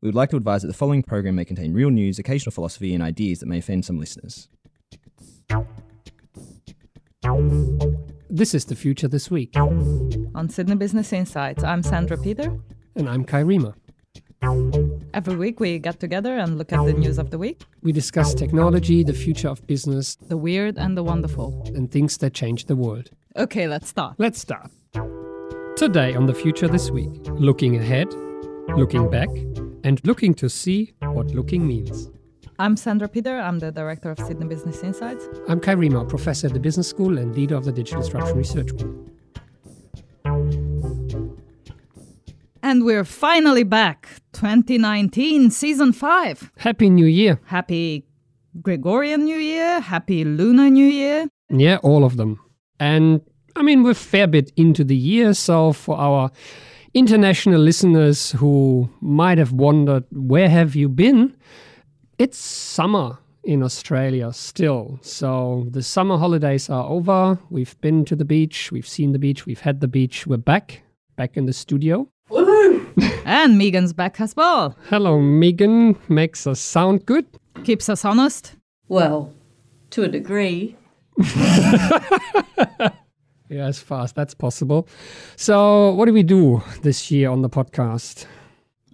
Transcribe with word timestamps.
We 0.00 0.06
would 0.08 0.14
like 0.14 0.30
to 0.30 0.36
advise 0.36 0.62
that 0.62 0.68
the 0.68 0.74
following 0.74 1.02
program 1.02 1.34
may 1.34 1.44
contain 1.44 1.72
real 1.74 1.90
news, 1.90 2.18
occasional 2.20 2.52
philosophy, 2.52 2.94
and 2.94 3.02
ideas 3.02 3.40
that 3.40 3.46
may 3.46 3.58
offend 3.58 3.84
some 3.84 3.98
listeners. 3.98 4.48
This 8.30 8.54
is 8.54 8.64
the 8.66 8.76
future 8.76 9.08
this 9.08 9.28
week. 9.30 9.56
On 9.56 10.48
Sydney 10.48 10.76
Business 10.76 11.12
Insights, 11.12 11.64
I'm 11.64 11.82
Sandra 11.82 12.16
Peter. 12.16 12.56
And 12.94 13.08
I'm 13.08 13.24
Kai 13.24 13.42
Riemer. 13.42 13.74
Every 15.14 15.34
week 15.34 15.58
we 15.58 15.80
get 15.80 15.98
together 15.98 16.36
and 16.38 16.58
look 16.58 16.72
at 16.72 16.84
the 16.84 16.92
news 16.92 17.18
of 17.18 17.30
the 17.30 17.38
week, 17.38 17.62
We 17.82 17.90
discuss 17.90 18.34
technology, 18.34 19.02
the 19.02 19.12
future 19.12 19.48
of 19.48 19.66
business, 19.66 20.14
the 20.14 20.36
weird 20.36 20.78
and 20.78 20.96
the 20.96 21.02
wonderful. 21.02 21.60
and 21.74 21.90
things 21.90 22.18
that 22.18 22.34
change 22.34 22.66
the 22.66 22.76
world. 22.76 23.10
Okay, 23.36 23.66
let's 23.66 23.88
start. 23.88 24.14
Let's 24.18 24.38
start. 24.38 24.70
Today 25.76 26.14
on 26.14 26.26
the 26.26 26.34
future 26.34 26.68
this 26.68 26.88
week, 26.90 27.10
looking 27.30 27.76
ahead, 27.76 28.12
looking 28.76 29.10
back, 29.10 29.28
and 29.88 30.04
looking 30.04 30.34
to 30.34 30.50
see 30.50 30.92
what 31.00 31.28
looking 31.28 31.66
means. 31.66 32.10
I'm 32.58 32.76
Sandra 32.76 33.08
Peter. 33.08 33.38
I'm 33.38 33.58
the 33.58 33.72
director 33.72 34.10
of 34.10 34.18
Sydney 34.18 34.46
Business 34.46 34.82
Insights. 34.82 35.26
I'm 35.48 35.60
Kai 35.60 35.76
Riemer, 35.76 36.06
professor 36.06 36.48
at 36.48 36.52
the 36.52 36.60
Business 36.60 36.86
School 36.86 37.16
and 37.16 37.34
leader 37.34 37.56
of 37.56 37.64
the 37.64 37.72
Digital 37.72 38.02
Disruption 38.02 38.36
Research 38.36 38.76
Group. 38.76 39.10
And 42.62 42.84
we're 42.84 43.04
finally 43.04 43.62
back. 43.62 44.08
2019, 44.34 45.50
season 45.50 45.94
5. 45.94 46.52
Happy 46.58 46.90
New 46.90 47.06
Year! 47.06 47.40
Happy 47.46 48.04
Gregorian 48.60 49.24
New 49.24 49.38
Year, 49.38 49.80
happy 49.80 50.22
Lunar 50.22 50.68
New 50.68 50.86
Year. 50.86 51.28
Yeah, 51.48 51.78
all 51.82 52.04
of 52.04 52.18
them. 52.18 52.38
And 52.78 53.22
I 53.56 53.62
mean, 53.62 53.82
we're 53.82 53.92
a 53.92 54.04
fair 54.12 54.26
bit 54.26 54.52
into 54.54 54.84
the 54.84 54.96
year, 54.96 55.32
so 55.32 55.72
for 55.72 55.96
our 55.96 56.30
international 56.98 57.60
listeners 57.60 58.32
who 58.32 58.90
might 59.00 59.38
have 59.38 59.52
wondered, 59.52 60.04
where 60.10 60.48
have 60.48 60.74
you 60.74 60.88
been? 60.88 61.36
It's 62.18 62.38
summer 62.38 63.18
in 63.44 63.62
Australia 63.62 64.32
still. 64.32 64.98
So 65.02 65.68
the 65.70 65.82
summer 65.82 66.18
holidays 66.18 66.68
are 66.68 66.84
over. 66.88 67.38
We've 67.50 67.80
been 67.80 68.04
to 68.06 68.16
the 68.16 68.24
beach, 68.24 68.72
we've 68.72 68.88
seen 68.88 69.12
the 69.12 69.18
beach, 69.20 69.46
we've 69.46 69.60
had 69.60 69.80
the 69.80 69.86
beach. 69.86 70.26
We're 70.26 70.38
back, 70.38 70.82
back 71.16 71.36
in 71.36 71.46
the 71.46 71.52
studio. 71.52 72.08
And 73.24 73.58
Megan's 73.58 73.92
back 73.92 74.20
as 74.22 74.34
well. 74.34 74.74
Hello, 74.88 75.20
Megan. 75.20 75.96
Makes 76.08 76.46
us 76.46 76.58
sound 76.58 77.04
good. 77.04 77.26
Keeps 77.62 77.90
us 77.90 78.02
honest. 78.04 78.56
Well, 78.88 79.34
to 79.90 80.02
a 80.02 80.08
degree. 80.08 80.76
Yeah, 83.48 83.66
as 83.66 83.80
as 84.02 84.12
that's 84.12 84.34
possible. 84.34 84.88
So, 85.36 85.92
what 85.94 86.04
do 86.04 86.12
we 86.12 86.22
do 86.22 86.62
this 86.82 87.10
year 87.10 87.30
on 87.30 87.42
the 87.42 87.48
podcast? 87.48 88.26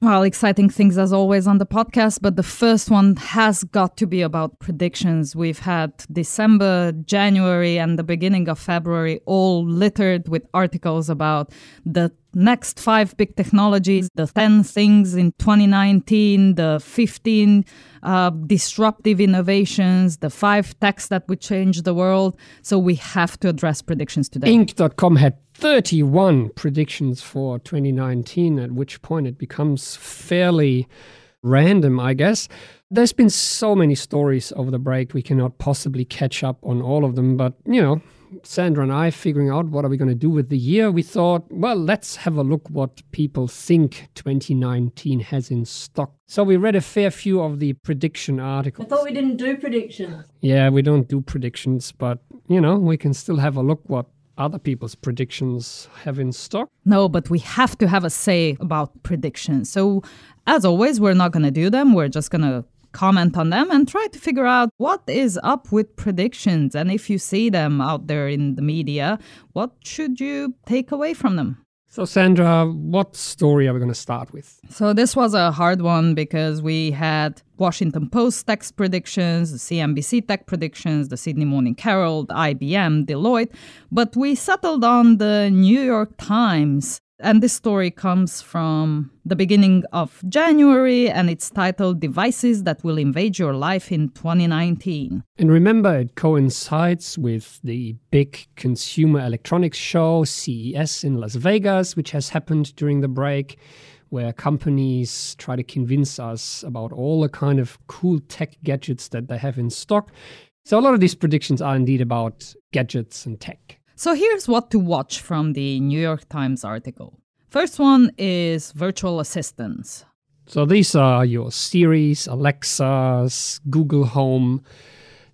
Well, 0.05 0.23
exciting 0.23 0.69
things 0.69 0.99
as 0.99 1.15
always 1.15 1.47
on 1.47 1.57
the 1.57 1.65
podcast, 1.65 2.19
but 2.21 2.37
the 2.37 2.43
first 2.43 2.91
one 2.91 3.17
has 3.17 3.65
got 3.65 3.97
to 3.97 4.07
be 4.07 4.21
about 4.21 4.59
predictions. 4.59 5.35
We've 5.35 5.61
had 5.61 6.05
December, 6.13 6.93
January, 7.07 7.79
and 7.79 7.99
the 7.99 8.05
beginning 8.05 8.51
of 8.51 8.59
February 8.59 9.23
all 9.25 9.65
littered 9.65 10.29
with 10.29 10.47
articles 10.53 11.09
about 11.09 11.53
the 11.87 12.13
next 12.35 12.81
five 12.81 13.17
big 13.17 13.35
technologies, 13.35 14.11
the 14.15 14.27
10 14.27 14.63
things 14.65 15.15
in 15.15 15.33
2019, 15.39 16.57
the 16.57 16.83
15 16.85 17.65
uh, 18.03 18.29
disruptive 18.29 19.23
innovations, 19.23 20.19
the 20.19 20.29
five 20.29 20.79
techs 20.81 21.09
that 21.09 21.27
would 21.29 21.41
change 21.41 21.81
the 21.81 21.95
world. 21.95 22.37
So 22.61 22.79
we 22.79 22.97
have 22.97 23.41
to 23.41 23.49
address 23.49 23.81
predictions 23.81 24.29
today. 24.29 24.49
Inc.com 24.49 25.17
had 25.17 25.39
31 25.55 26.51
predictions 26.51 27.23
for 27.23 27.59
2019, 27.59 28.59
at 28.59 28.73
which 28.73 29.01
point 29.03 29.27
it 29.27 29.39
becomes 29.39 29.97
fairly 29.97 30.87
random, 31.43 32.01
I 32.01 32.15
guess. 32.15 32.49
There's 32.91 33.13
been 33.13 33.31
so 33.31 33.75
many 33.75 33.95
stories 33.95 34.53
over 34.57 34.71
the 34.71 34.79
break, 34.79 35.15
we 35.15 35.23
cannot 35.23 35.59
possibly 35.59 36.05
catch 36.05 36.43
up 36.43 36.59
on 36.63 36.83
all 36.83 37.05
of 37.05 37.15
them. 37.15 37.37
But, 37.37 37.55
you 37.67 37.81
know, 37.81 38.03
Sandra 38.43 38.83
and 38.83 38.93
I 38.93 39.11
figuring 39.11 39.51
out 39.51 39.67
what 39.67 39.85
are 39.85 39.89
we 39.89 39.97
going 39.97 40.09
to 40.09 40.15
do 40.15 40.31
with 40.31 40.49
the 40.49 40.59
year, 40.59 40.91
we 40.91 41.03
thought, 41.03 41.45
well, 41.51 41.77
let's 41.77 42.17
have 42.17 42.37
a 42.37 42.43
look 42.43 42.69
what 42.69 43.03
people 43.13 43.47
think 43.47 44.09
2019 44.15 45.21
has 45.21 45.51
in 45.51 45.65
stock. 45.65 46.13
So 46.27 46.43
we 46.43 46.57
read 46.57 46.75
a 46.75 46.81
fair 46.81 47.11
few 47.11 47.41
of 47.41 47.61
the 47.61 47.75
prediction 47.75 48.41
articles. 48.41 48.87
I 48.87 48.89
thought 48.89 49.05
we 49.05 49.13
didn't 49.13 49.37
do 49.37 49.57
predictions. 49.57 50.25
Yeah, 50.41 50.69
we 50.69 50.83
don't 50.83 51.09
do 51.09 51.21
predictions, 51.21 51.93
but 51.93 52.19
you 52.49 52.61
know, 52.61 52.77
we 52.77 52.97
can 52.97 53.15
still 53.15 53.37
have 53.37 53.57
a 53.57 53.63
look 53.63 53.83
what 53.87 54.07
other 54.39 54.59
people's 54.59 54.95
predictions 54.95 55.89
have 56.03 56.19
in 56.19 56.33
stock. 56.33 56.69
No, 56.85 57.09
but 57.09 57.31
we 57.31 57.39
have 57.41 57.77
to 57.79 57.89
have 57.89 58.05
a 58.05 58.11
say 58.11 58.57
about 58.61 59.03
predictions. 59.03 59.71
So, 59.71 60.03
as 60.47 60.65
always, 60.65 61.01
we're 61.01 61.15
not 61.15 61.33
going 61.33 61.45
to 61.45 61.51
do 61.51 61.71
them. 61.71 61.95
We're 61.95 62.09
just 62.09 62.31
going 62.31 62.43
to 62.43 62.65
comment 62.93 63.37
on 63.37 63.51
them 63.51 63.71
and 63.71 63.87
try 63.89 64.07
to 64.07 64.19
figure 64.19 64.47
out 64.47 64.71
what 64.77 65.03
is 65.09 65.39
up 65.43 65.73
with 65.73 65.95
predictions. 65.97 66.75
And 66.75 66.91
if 66.91 67.11
you 67.11 67.19
see 67.19 67.51
them 67.51 67.81
out 67.81 68.07
there 68.07 68.29
in 68.29 68.55
the 68.55 68.63
media, 68.63 69.19
what 69.53 69.73
should 69.85 70.21
you 70.21 70.55
take 70.67 70.93
away 70.93 71.13
from 71.13 71.37
them? 71.37 71.64
So, 71.95 72.05
Sandra, 72.05 72.67
what 72.67 73.15
story 73.15 73.69
are 73.69 73.73
we 73.73 73.79
going 73.79 73.89
to 73.89 73.95
start 73.95 74.33
with? 74.33 74.61
So 74.69 74.93
this 74.93 75.15
was 75.15 75.33
a 75.33 75.53
hard 75.53 75.81
one 75.81 76.17
because 76.17 76.61
we 76.61 76.91
had 76.91 77.41
Washington 77.57 78.11
Post 78.11 78.49
text 78.49 78.75
predictions, 78.75 79.53
CNBC 79.53 80.27
tech 80.27 80.49
predictions, 80.49 81.11
the 81.11 81.17
Sydney 81.17 81.45
Morning 81.45 81.77
Herald, 81.79 82.31
IBM, 82.31 83.07
Deloitte, 83.07 83.55
but 83.93 84.17
we 84.17 84.35
settled 84.35 84.83
on 84.83 85.19
the 85.19 85.51
New 85.51 85.81
York 85.81 86.11
Times. 86.19 87.01
And 87.25 87.43
this 87.43 87.55
story 87.55 87.91
comes 87.91 88.43
from 88.43 89.11
the 89.25 89.35
beginning 89.35 89.85
of 89.95 90.23
January 90.29 91.09
and 91.09 91.31
it's 91.31 91.49
titled 91.49 91.99
Devices 91.99 92.65
That 92.65 92.85
Will 92.85 92.99
Invade 92.99 93.39
Your 93.39 93.55
Life 93.55 93.91
in 93.91 94.11
2019. 94.11 95.25
And 95.39 95.51
remember, 95.51 96.01
it 96.01 96.17
coincides 96.17 97.17
with 97.17 97.61
the 97.65 97.97
big 98.11 98.47
consumer 98.57 99.21
electronics 99.21 99.79
show, 99.79 100.25
CES 100.25 101.03
in 101.03 101.15
Las 101.15 101.35
Vegas, 101.37 101.97
which 101.97 102.11
has 102.11 102.29
happened 102.29 102.77
during 102.77 103.01
the 103.01 103.09
break, 103.09 103.59
where 104.11 104.35
companies 104.35 105.35
try 105.37 105.57
to 105.57 105.65
convince 105.65 106.19
us 106.19 106.63
about 106.63 106.93
all 106.93 107.23
the 107.23 107.31
kind 107.31 107.59
of 107.59 107.79
cool 107.87 108.21
tech 108.29 108.59
gadgets 108.63 109.09
that 109.09 109.29
they 109.29 109.39
have 109.39 109.57
in 109.57 109.71
stock. 109.71 110.13
So, 110.67 110.79
a 110.79 110.83
lot 110.83 110.93
of 110.93 111.01
these 111.01 111.15
predictions 111.15 111.63
are 111.63 111.75
indeed 111.75 112.03
about 112.03 112.55
gadgets 112.71 113.25
and 113.25 113.41
tech. 113.41 113.81
So 113.97 114.13
here's 114.15 114.49
what 114.49 114.73
to 114.73 114.81
watch 114.81 115.21
from 115.21 115.53
the 115.53 115.79
New 115.79 116.01
York 116.01 116.29
Times 116.29 116.65
article. 116.65 117.21
First 117.49 117.79
one 117.79 118.11
is 118.19 118.73
virtual 118.73 119.21
assistants. 119.21 120.05
So 120.47 120.67
these 120.67 120.97
are 120.97 121.25
your 121.25 121.53
Siris, 121.53 122.27
Alexas, 122.27 123.61
Google 123.71 124.05
Home, 124.07 124.65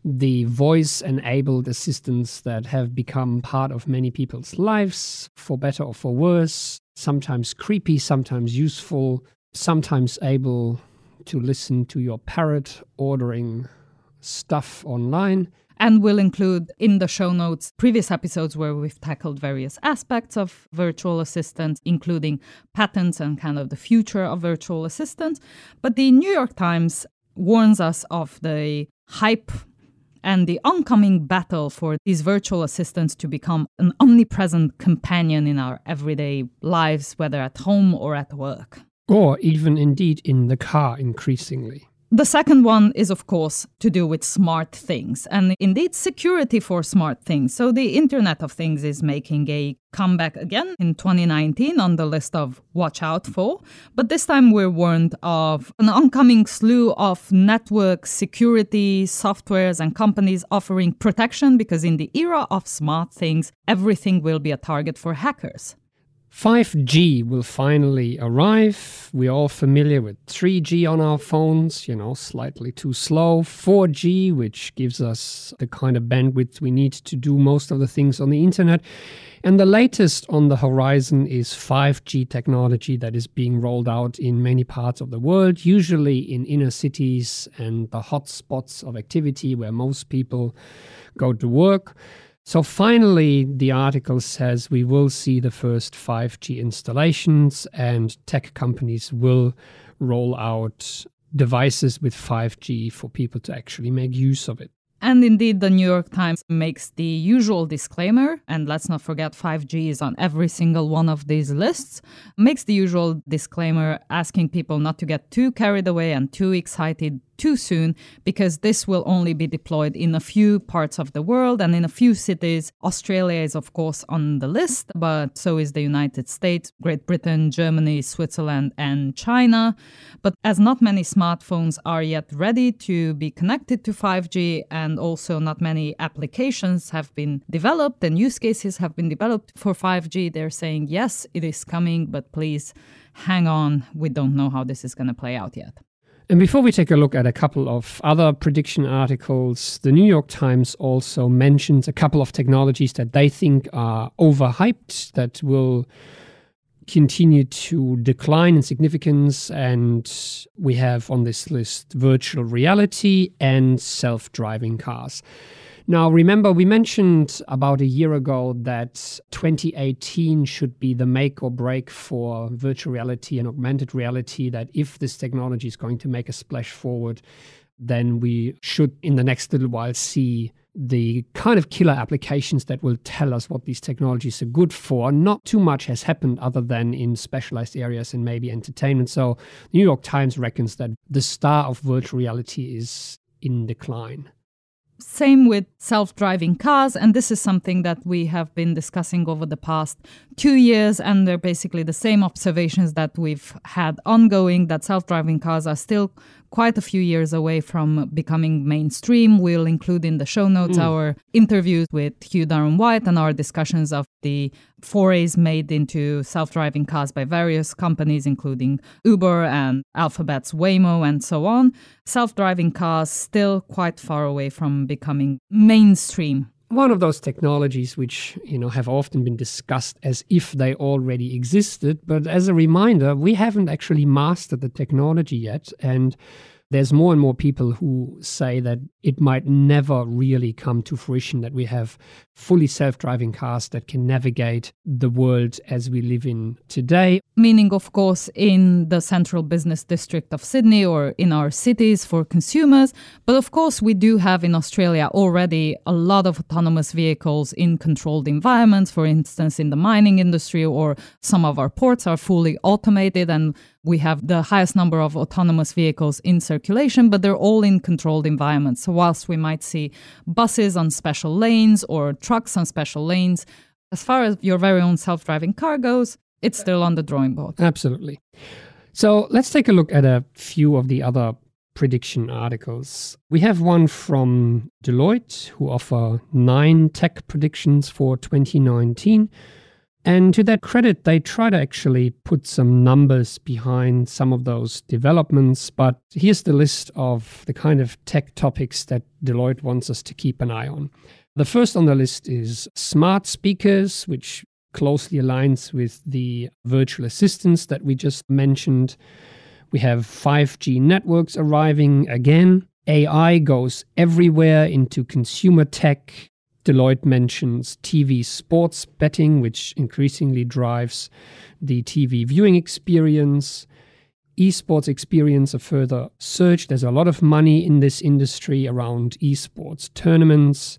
the 0.04 0.44
voice 0.44 1.00
enabled 1.00 1.68
assistants 1.68 2.42
that 2.42 2.66
have 2.66 2.94
become 2.94 3.40
part 3.40 3.72
of 3.72 3.88
many 3.88 4.10
people's 4.10 4.58
lives, 4.58 5.30
for 5.36 5.56
better 5.56 5.82
or 5.82 5.94
for 5.94 6.14
worse, 6.14 6.80
sometimes 6.96 7.54
creepy, 7.54 7.98
sometimes 7.98 8.58
useful, 8.58 9.24
sometimes 9.54 10.18
able 10.20 10.78
to 11.24 11.40
listen 11.40 11.86
to 11.86 12.00
your 12.00 12.18
parrot 12.18 12.82
ordering 12.98 13.66
stuff 14.20 14.84
online. 14.84 15.50
And 15.80 16.02
we'll 16.02 16.18
include 16.18 16.70
in 16.78 16.98
the 16.98 17.08
show 17.08 17.32
notes 17.32 17.72
previous 17.78 18.10
episodes 18.10 18.54
where 18.54 18.74
we've 18.74 19.00
tackled 19.00 19.40
various 19.40 19.78
aspects 19.82 20.36
of 20.36 20.68
virtual 20.72 21.20
assistants, 21.20 21.80
including 21.86 22.38
patents 22.74 23.18
and 23.18 23.40
kind 23.40 23.58
of 23.58 23.70
the 23.70 23.76
future 23.76 24.22
of 24.22 24.40
virtual 24.40 24.84
assistants. 24.84 25.40
But 25.80 25.96
the 25.96 26.12
New 26.12 26.30
York 26.30 26.54
Times 26.54 27.06
warns 27.34 27.80
us 27.80 28.04
of 28.10 28.38
the 28.42 28.88
hype 29.08 29.50
and 30.22 30.46
the 30.46 30.60
oncoming 30.64 31.26
battle 31.26 31.70
for 31.70 31.96
these 32.04 32.20
virtual 32.20 32.62
assistants 32.62 33.14
to 33.14 33.26
become 33.26 33.66
an 33.78 33.94
omnipresent 34.00 34.76
companion 34.76 35.46
in 35.46 35.58
our 35.58 35.80
everyday 35.86 36.44
lives, 36.60 37.14
whether 37.14 37.40
at 37.40 37.56
home 37.56 37.94
or 37.94 38.14
at 38.14 38.34
work. 38.34 38.82
Or 39.08 39.38
even 39.38 39.78
indeed 39.78 40.20
in 40.26 40.48
the 40.48 40.58
car 40.58 40.98
increasingly. 40.98 41.88
The 42.12 42.24
second 42.24 42.64
one 42.64 42.90
is, 42.96 43.08
of 43.08 43.28
course, 43.28 43.68
to 43.78 43.88
do 43.88 44.04
with 44.04 44.24
smart 44.24 44.74
things 44.74 45.26
and 45.26 45.54
indeed 45.60 45.94
security 45.94 46.58
for 46.58 46.82
smart 46.82 47.22
things. 47.22 47.54
So, 47.54 47.70
the 47.70 47.96
Internet 47.96 48.42
of 48.42 48.50
Things 48.50 48.82
is 48.82 49.00
making 49.00 49.48
a 49.48 49.76
comeback 49.92 50.36
again 50.36 50.74
in 50.80 50.96
2019 50.96 51.78
on 51.78 51.94
the 51.94 52.06
list 52.06 52.34
of 52.34 52.60
watch 52.74 53.00
out 53.00 53.28
for. 53.28 53.60
But 53.94 54.08
this 54.08 54.26
time 54.26 54.50
we're 54.50 54.68
warned 54.68 55.14
of 55.22 55.72
an 55.78 55.88
oncoming 55.88 56.46
slew 56.46 56.94
of 56.94 57.30
network 57.30 58.06
security 58.06 59.04
softwares 59.04 59.78
and 59.78 59.94
companies 59.94 60.44
offering 60.50 60.94
protection 60.94 61.56
because 61.56 61.84
in 61.84 61.96
the 61.96 62.10
era 62.14 62.44
of 62.50 62.66
smart 62.66 63.14
things, 63.14 63.52
everything 63.68 64.20
will 64.20 64.40
be 64.40 64.50
a 64.50 64.56
target 64.56 64.98
for 64.98 65.14
hackers. 65.14 65.76
5G 66.32 67.26
will 67.26 67.42
finally 67.42 68.16
arrive. 68.20 69.10
We're 69.12 69.32
all 69.32 69.48
familiar 69.48 70.00
with 70.00 70.24
3G 70.26 70.90
on 70.90 71.00
our 71.00 71.18
phones, 71.18 71.88
you 71.88 71.96
know, 71.96 72.14
slightly 72.14 72.70
too 72.70 72.92
slow. 72.92 73.42
4G, 73.42 74.34
which 74.34 74.72
gives 74.76 75.00
us 75.00 75.52
the 75.58 75.66
kind 75.66 75.96
of 75.96 76.04
bandwidth 76.04 76.60
we 76.60 76.70
need 76.70 76.92
to 76.92 77.16
do 77.16 77.36
most 77.36 77.72
of 77.72 77.80
the 77.80 77.88
things 77.88 78.20
on 78.20 78.30
the 78.30 78.44
internet. 78.44 78.80
And 79.42 79.58
the 79.58 79.66
latest 79.66 80.24
on 80.28 80.48
the 80.48 80.56
horizon 80.56 81.26
is 81.26 81.50
5G 81.50 82.28
technology 82.30 82.96
that 82.98 83.16
is 83.16 83.26
being 83.26 83.60
rolled 83.60 83.88
out 83.88 84.18
in 84.18 84.42
many 84.42 84.62
parts 84.62 85.00
of 85.00 85.10
the 85.10 85.18
world, 85.18 85.64
usually 85.64 86.18
in 86.18 86.46
inner 86.46 86.70
cities 86.70 87.48
and 87.58 87.90
the 87.90 88.02
hotspots 88.02 88.84
of 88.84 88.96
activity 88.96 89.56
where 89.56 89.72
most 89.72 90.08
people 90.08 90.54
go 91.18 91.32
to 91.32 91.48
work. 91.48 91.96
So 92.50 92.64
finally, 92.64 93.44
the 93.48 93.70
article 93.70 94.18
says 94.18 94.72
we 94.72 94.82
will 94.82 95.08
see 95.08 95.38
the 95.38 95.52
first 95.52 95.94
5G 95.94 96.58
installations 96.58 97.64
and 97.72 98.16
tech 98.26 98.54
companies 98.54 99.12
will 99.12 99.54
roll 100.00 100.36
out 100.36 101.06
devices 101.36 102.02
with 102.02 102.12
5G 102.12 102.92
for 102.92 103.08
people 103.08 103.40
to 103.42 103.54
actually 103.54 103.92
make 103.92 104.16
use 104.16 104.48
of 104.48 104.60
it. 104.60 104.72
And 105.00 105.22
indeed, 105.22 105.60
the 105.60 105.70
New 105.70 105.86
York 105.86 106.10
Times 106.10 106.44
makes 106.48 106.90
the 106.90 107.04
usual 107.04 107.66
disclaimer, 107.66 108.40
and 108.48 108.68
let's 108.68 108.88
not 108.88 109.00
forget 109.00 109.32
5G 109.32 109.88
is 109.88 110.02
on 110.02 110.16
every 110.18 110.48
single 110.48 110.88
one 110.88 111.08
of 111.08 111.28
these 111.28 111.52
lists, 111.52 112.02
makes 112.36 112.64
the 112.64 112.74
usual 112.74 113.22
disclaimer 113.28 114.00
asking 114.10 114.48
people 114.48 114.80
not 114.80 114.98
to 114.98 115.06
get 115.06 115.30
too 115.30 115.52
carried 115.52 115.86
away 115.86 116.12
and 116.12 116.32
too 116.32 116.50
excited 116.50 117.20
too 117.40 117.56
soon 117.56 117.96
because 118.24 118.58
this 118.58 118.86
will 118.86 119.02
only 119.06 119.34
be 119.34 119.46
deployed 119.46 119.96
in 119.96 120.14
a 120.14 120.20
few 120.20 120.60
parts 120.60 120.98
of 120.98 121.12
the 121.12 121.22
world 121.22 121.62
and 121.62 121.74
in 121.74 121.84
a 121.84 121.88
few 122.00 122.12
cities. 122.14 122.70
Australia 122.84 123.40
is, 123.40 123.54
of 123.54 123.72
course, 123.72 124.04
on 124.08 124.40
the 124.40 124.48
list, 124.48 124.92
but 124.94 125.38
so 125.38 125.56
is 125.56 125.72
the 125.72 125.80
United 125.80 126.28
States, 126.28 126.72
Great 126.82 127.06
Britain, 127.06 127.50
Germany, 127.50 128.02
Switzerland, 128.02 128.72
and 128.76 129.16
China. 129.16 129.74
But 130.22 130.34
as 130.44 130.60
not 130.60 130.82
many 130.82 131.02
smartphones 131.02 131.78
are 131.86 132.02
yet 132.02 132.28
ready 132.32 132.72
to 132.88 133.14
be 133.14 133.30
connected 133.30 133.84
to 133.84 133.92
5G, 133.92 134.64
and 134.70 134.98
also 134.98 135.38
not 135.38 135.60
many 135.60 135.94
applications 135.98 136.90
have 136.90 137.14
been 137.14 137.42
developed 137.50 138.04
and 138.04 138.18
use 138.18 138.38
cases 138.38 138.76
have 138.76 138.94
been 138.94 139.08
developed 139.08 139.52
for 139.56 139.72
5G, 139.72 140.32
they're 140.32 140.50
saying, 140.50 140.88
yes, 140.88 141.26
it 141.32 141.44
is 141.44 141.64
coming, 141.64 142.06
but 142.06 142.32
please 142.32 142.74
hang 143.12 143.46
on. 143.46 143.84
We 143.94 144.08
don't 144.08 144.36
know 144.36 144.50
how 144.50 144.64
this 144.64 144.84
is 144.84 144.94
going 144.94 145.08
to 145.08 145.14
play 145.14 145.36
out 145.36 145.56
yet. 145.56 145.78
And 146.30 146.38
before 146.38 146.62
we 146.62 146.70
take 146.70 146.92
a 146.92 146.96
look 146.96 147.16
at 147.16 147.26
a 147.26 147.32
couple 147.32 147.68
of 147.68 148.00
other 148.04 148.32
prediction 148.32 148.86
articles, 148.86 149.78
the 149.78 149.90
New 149.90 150.04
York 150.04 150.28
Times 150.28 150.76
also 150.76 151.28
mentions 151.28 151.88
a 151.88 151.92
couple 151.92 152.22
of 152.22 152.30
technologies 152.30 152.92
that 152.92 153.12
they 153.12 153.28
think 153.28 153.68
are 153.72 154.12
overhyped, 154.16 155.10
that 155.14 155.42
will 155.42 155.88
continue 156.86 157.42
to 157.42 157.96
decline 157.96 158.54
in 158.54 158.62
significance. 158.62 159.50
And 159.50 160.08
we 160.56 160.76
have 160.76 161.10
on 161.10 161.24
this 161.24 161.50
list 161.50 161.94
virtual 161.94 162.44
reality 162.44 163.32
and 163.40 163.80
self 163.80 164.30
driving 164.30 164.78
cars. 164.78 165.24
Now, 165.90 166.08
remember, 166.08 166.52
we 166.52 166.64
mentioned 166.64 167.42
about 167.48 167.80
a 167.80 167.84
year 167.84 168.14
ago 168.14 168.54
that 168.58 169.18
2018 169.32 170.44
should 170.44 170.78
be 170.78 170.94
the 170.94 171.04
make 171.04 171.42
or 171.42 171.50
break 171.50 171.90
for 171.90 172.48
virtual 172.52 172.92
reality 172.92 173.40
and 173.40 173.48
augmented 173.48 173.92
reality, 173.92 174.50
that 174.50 174.70
if 174.72 175.00
this 175.00 175.16
technology 175.16 175.66
is 175.66 175.74
going 175.74 175.98
to 175.98 176.06
make 176.06 176.28
a 176.28 176.32
splash 176.32 176.70
forward, 176.70 177.22
then 177.76 178.20
we 178.20 178.56
should, 178.62 178.96
in 179.02 179.16
the 179.16 179.24
next 179.24 179.52
little 179.52 179.66
while, 179.66 179.92
see 179.92 180.52
the 180.76 181.24
kind 181.34 181.58
of 181.58 181.70
killer 181.70 181.94
applications 181.94 182.66
that 182.66 182.80
will 182.84 182.96
tell 183.02 183.34
us 183.34 183.50
what 183.50 183.64
these 183.64 183.80
technologies 183.80 184.40
are 184.40 184.46
good 184.46 184.72
for. 184.72 185.10
Not 185.10 185.44
too 185.44 185.58
much 185.58 185.86
has 185.86 186.04
happened 186.04 186.38
other 186.38 186.60
than 186.60 186.94
in 186.94 187.16
specialized 187.16 187.76
areas 187.76 188.14
and 188.14 188.24
maybe 188.24 188.48
entertainment. 188.48 189.10
So, 189.10 189.38
the 189.72 189.78
New 189.78 189.84
York 189.84 190.04
Times 190.04 190.38
reckons 190.38 190.76
that 190.76 190.90
the 191.08 191.20
star 191.20 191.64
of 191.64 191.80
virtual 191.80 192.18
reality 192.18 192.76
is 192.76 193.18
in 193.42 193.66
decline. 193.66 194.30
Same 195.00 195.48
with 195.48 195.66
self 195.78 196.14
driving 196.14 196.56
cars. 196.56 196.96
And 196.96 197.14
this 197.14 197.30
is 197.30 197.40
something 197.40 197.82
that 197.82 198.04
we 198.04 198.26
have 198.26 198.54
been 198.54 198.74
discussing 198.74 199.28
over 199.28 199.46
the 199.46 199.56
past 199.56 199.98
two 200.36 200.54
years. 200.54 201.00
And 201.00 201.26
they're 201.26 201.38
basically 201.38 201.82
the 201.82 201.92
same 201.92 202.22
observations 202.22 202.94
that 202.94 203.16
we've 203.18 203.56
had 203.64 203.98
ongoing 204.06 204.66
that 204.66 204.84
self 204.84 205.06
driving 205.06 205.40
cars 205.40 205.66
are 205.66 205.76
still 205.76 206.12
quite 206.50 206.76
a 206.76 206.80
few 206.80 207.00
years 207.00 207.32
away 207.32 207.60
from 207.60 208.10
becoming 208.12 208.66
mainstream. 208.66 209.38
We'll 209.38 209.66
include 209.66 210.04
in 210.04 210.18
the 210.18 210.26
show 210.26 210.48
notes 210.48 210.78
mm. 210.78 210.82
our 210.82 211.16
interviews 211.32 211.86
with 211.92 212.14
Hugh 212.22 212.46
Durrant-Whyte 212.46 213.06
and 213.06 213.18
our 213.18 213.32
discussions 213.32 213.92
of 213.92 214.06
the 214.22 214.52
forays 214.82 215.36
made 215.36 215.72
into 215.72 216.22
self 216.22 216.50
driving 216.50 216.86
cars 216.86 217.12
by 217.12 217.24
various 217.24 217.74
companies, 217.74 218.26
including 218.26 218.80
Uber 219.04 219.44
and 219.44 219.82
Alphabet's 219.94 220.52
Waymo 220.52 221.08
and 221.08 221.22
so 221.22 221.46
on. 221.46 221.72
Self 222.04 222.34
driving 222.34 222.72
cars 222.72 223.10
still 223.10 223.60
quite 223.62 224.00
far 224.00 224.24
away 224.24 224.50
from 224.50 224.86
becoming 224.86 225.38
mainstream 225.50 226.48
one 226.70 226.92
of 226.92 227.00
those 227.00 227.20
technologies 227.20 227.96
which 227.96 228.38
you 228.44 228.58
know 228.58 228.68
have 228.68 228.88
often 228.88 229.24
been 229.24 229.36
discussed 229.36 229.98
as 230.04 230.24
if 230.30 230.52
they 230.52 230.74
already 230.74 231.34
existed 231.34 231.98
but 232.06 232.26
as 232.26 232.46
a 232.48 232.54
reminder 232.54 233.14
we 233.14 233.34
haven't 233.34 233.68
actually 233.68 234.06
mastered 234.06 234.60
the 234.60 234.68
technology 234.68 235.36
yet 235.36 235.72
and 235.80 236.16
there's 236.70 236.92
more 236.92 237.12
and 237.12 237.20
more 237.20 237.34
people 237.34 237.72
who 237.72 238.16
say 238.20 238.60
that 238.60 238.78
it 239.02 239.20
might 239.20 239.46
never 239.46 240.04
really 240.04 240.52
come 240.52 240.82
to 240.82 240.96
fruition 240.96 241.40
that 241.40 241.52
we 241.52 241.64
have 241.64 241.98
fully 242.34 242.66
self 242.66 242.96
driving 242.96 243.32
cars 243.32 243.68
that 243.68 243.88
can 243.88 244.06
navigate 244.06 244.72
the 244.86 245.10
world 245.10 245.58
as 245.68 245.90
we 245.90 246.00
live 246.00 246.24
in 246.24 246.56
today. 246.68 247.20
Meaning, 247.36 247.72
of 247.72 247.92
course, 247.92 248.30
in 248.34 248.88
the 248.88 249.00
central 249.00 249.42
business 249.42 249.82
district 249.82 250.32
of 250.32 250.44
Sydney 250.44 250.84
or 250.84 251.08
in 251.18 251.32
our 251.32 251.50
cities 251.50 252.04
for 252.04 252.24
consumers. 252.24 252.94
But 253.26 253.36
of 253.36 253.50
course, 253.50 253.82
we 253.82 253.94
do 253.94 254.16
have 254.18 254.44
in 254.44 254.54
Australia 254.54 255.10
already 255.12 255.76
a 255.86 255.92
lot 255.92 256.26
of 256.26 256.38
autonomous 256.38 256.92
vehicles 256.92 257.52
in 257.54 257.78
controlled 257.78 258.28
environments. 258.28 258.90
For 258.90 259.06
instance, 259.06 259.58
in 259.58 259.70
the 259.70 259.76
mining 259.76 260.18
industry, 260.18 260.64
or 260.64 260.96
some 261.20 261.44
of 261.44 261.58
our 261.58 261.70
ports 261.70 262.06
are 262.06 262.16
fully 262.16 262.56
automated 262.62 263.28
and 263.28 263.56
we 263.82 263.98
have 263.98 264.26
the 264.26 264.42
highest 264.42 264.76
number 264.76 265.00
of 265.00 265.16
autonomous 265.16 265.72
vehicles 265.72 266.20
in 266.20 266.40
circulation, 266.40 267.08
but 267.08 267.22
they're 267.22 267.36
all 267.36 267.62
in 267.62 267.80
controlled 267.80 268.26
environments. 268.26 268.82
So, 268.82 268.92
whilst 268.92 269.28
we 269.28 269.36
might 269.36 269.62
see 269.62 269.90
buses 270.26 270.76
on 270.76 270.90
special 270.90 271.34
lanes 271.34 271.84
or 271.84 272.12
trucks 272.12 272.56
on 272.56 272.66
special 272.66 273.04
lanes, 273.06 273.46
as 273.92 274.02
far 274.02 274.22
as 274.22 274.36
your 274.40 274.58
very 274.58 274.80
own 274.80 274.96
self 274.96 275.24
driving 275.24 275.54
car 275.54 275.78
goes, 275.78 276.18
it's 276.42 276.58
still 276.58 276.82
on 276.82 276.94
the 276.94 277.02
drawing 277.02 277.34
board. 277.34 277.54
Absolutely. 277.58 278.20
So, 278.92 279.28
let's 279.30 279.50
take 279.50 279.68
a 279.68 279.72
look 279.72 279.92
at 279.92 280.04
a 280.04 280.24
few 280.34 280.76
of 280.76 280.88
the 280.88 281.02
other 281.02 281.34
prediction 281.74 282.28
articles. 282.28 283.16
We 283.30 283.40
have 283.40 283.62
one 283.62 283.86
from 283.86 284.70
Deloitte, 284.84 285.48
who 285.48 285.70
offer 285.70 286.20
nine 286.32 286.90
tech 286.90 287.26
predictions 287.28 287.88
for 287.88 288.18
2019. 288.18 289.30
And 290.04 290.32
to 290.34 290.42
that 290.44 290.62
credit, 290.62 291.04
they 291.04 291.20
try 291.20 291.50
to 291.50 291.58
actually 291.58 292.10
put 292.10 292.46
some 292.46 292.82
numbers 292.82 293.36
behind 293.38 294.08
some 294.08 294.32
of 294.32 294.44
those 294.44 294.80
developments. 294.82 295.68
But 295.68 296.00
here's 296.14 296.42
the 296.42 296.54
list 296.54 296.90
of 296.96 297.44
the 297.46 297.52
kind 297.52 297.80
of 297.80 298.02
tech 298.06 298.34
topics 298.34 298.84
that 298.86 299.02
Deloitte 299.22 299.62
wants 299.62 299.90
us 299.90 300.02
to 300.04 300.14
keep 300.14 300.40
an 300.40 300.50
eye 300.50 300.68
on. 300.68 300.90
The 301.36 301.44
first 301.44 301.76
on 301.76 301.84
the 301.84 301.94
list 301.94 302.28
is 302.28 302.68
smart 302.74 303.26
speakers, 303.26 304.08
which 304.08 304.44
closely 304.72 305.18
aligns 305.18 305.72
with 305.72 306.00
the 306.06 306.48
virtual 306.64 307.04
assistants 307.04 307.66
that 307.66 307.84
we 307.84 307.94
just 307.94 308.28
mentioned. 308.30 308.96
We 309.70 309.80
have 309.80 310.06
5G 310.06 310.80
networks 310.80 311.36
arriving 311.36 312.08
again. 312.08 312.66
AI 312.86 313.38
goes 313.38 313.84
everywhere 313.96 314.64
into 314.64 315.04
consumer 315.04 315.64
tech. 315.64 316.30
Deloitte 316.64 317.04
mentions 317.04 317.78
TV 317.82 318.24
sports 318.24 318.84
betting, 318.84 319.40
which 319.40 319.72
increasingly 319.76 320.44
drives 320.44 321.08
the 321.60 321.82
TV 321.82 322.26
viewing 322.26 322.54
experience. 322.54 323.66
Esports 324.38 324.88
experience 324.88 325.54
a 325.54 325.58
further 325.58 326.08
surge. 326.18 326.66
There's 326.66 326.84
a 326.84 326.90
lot 326.90 327.08
of 327.08 327.22
money 327.22 327.64
in 327.64 327.80
this 327.80 328.00
industry 328.00 328.66
around 328.68 329.18
esports 329.20 329.92
tournaments. 329.94 330.78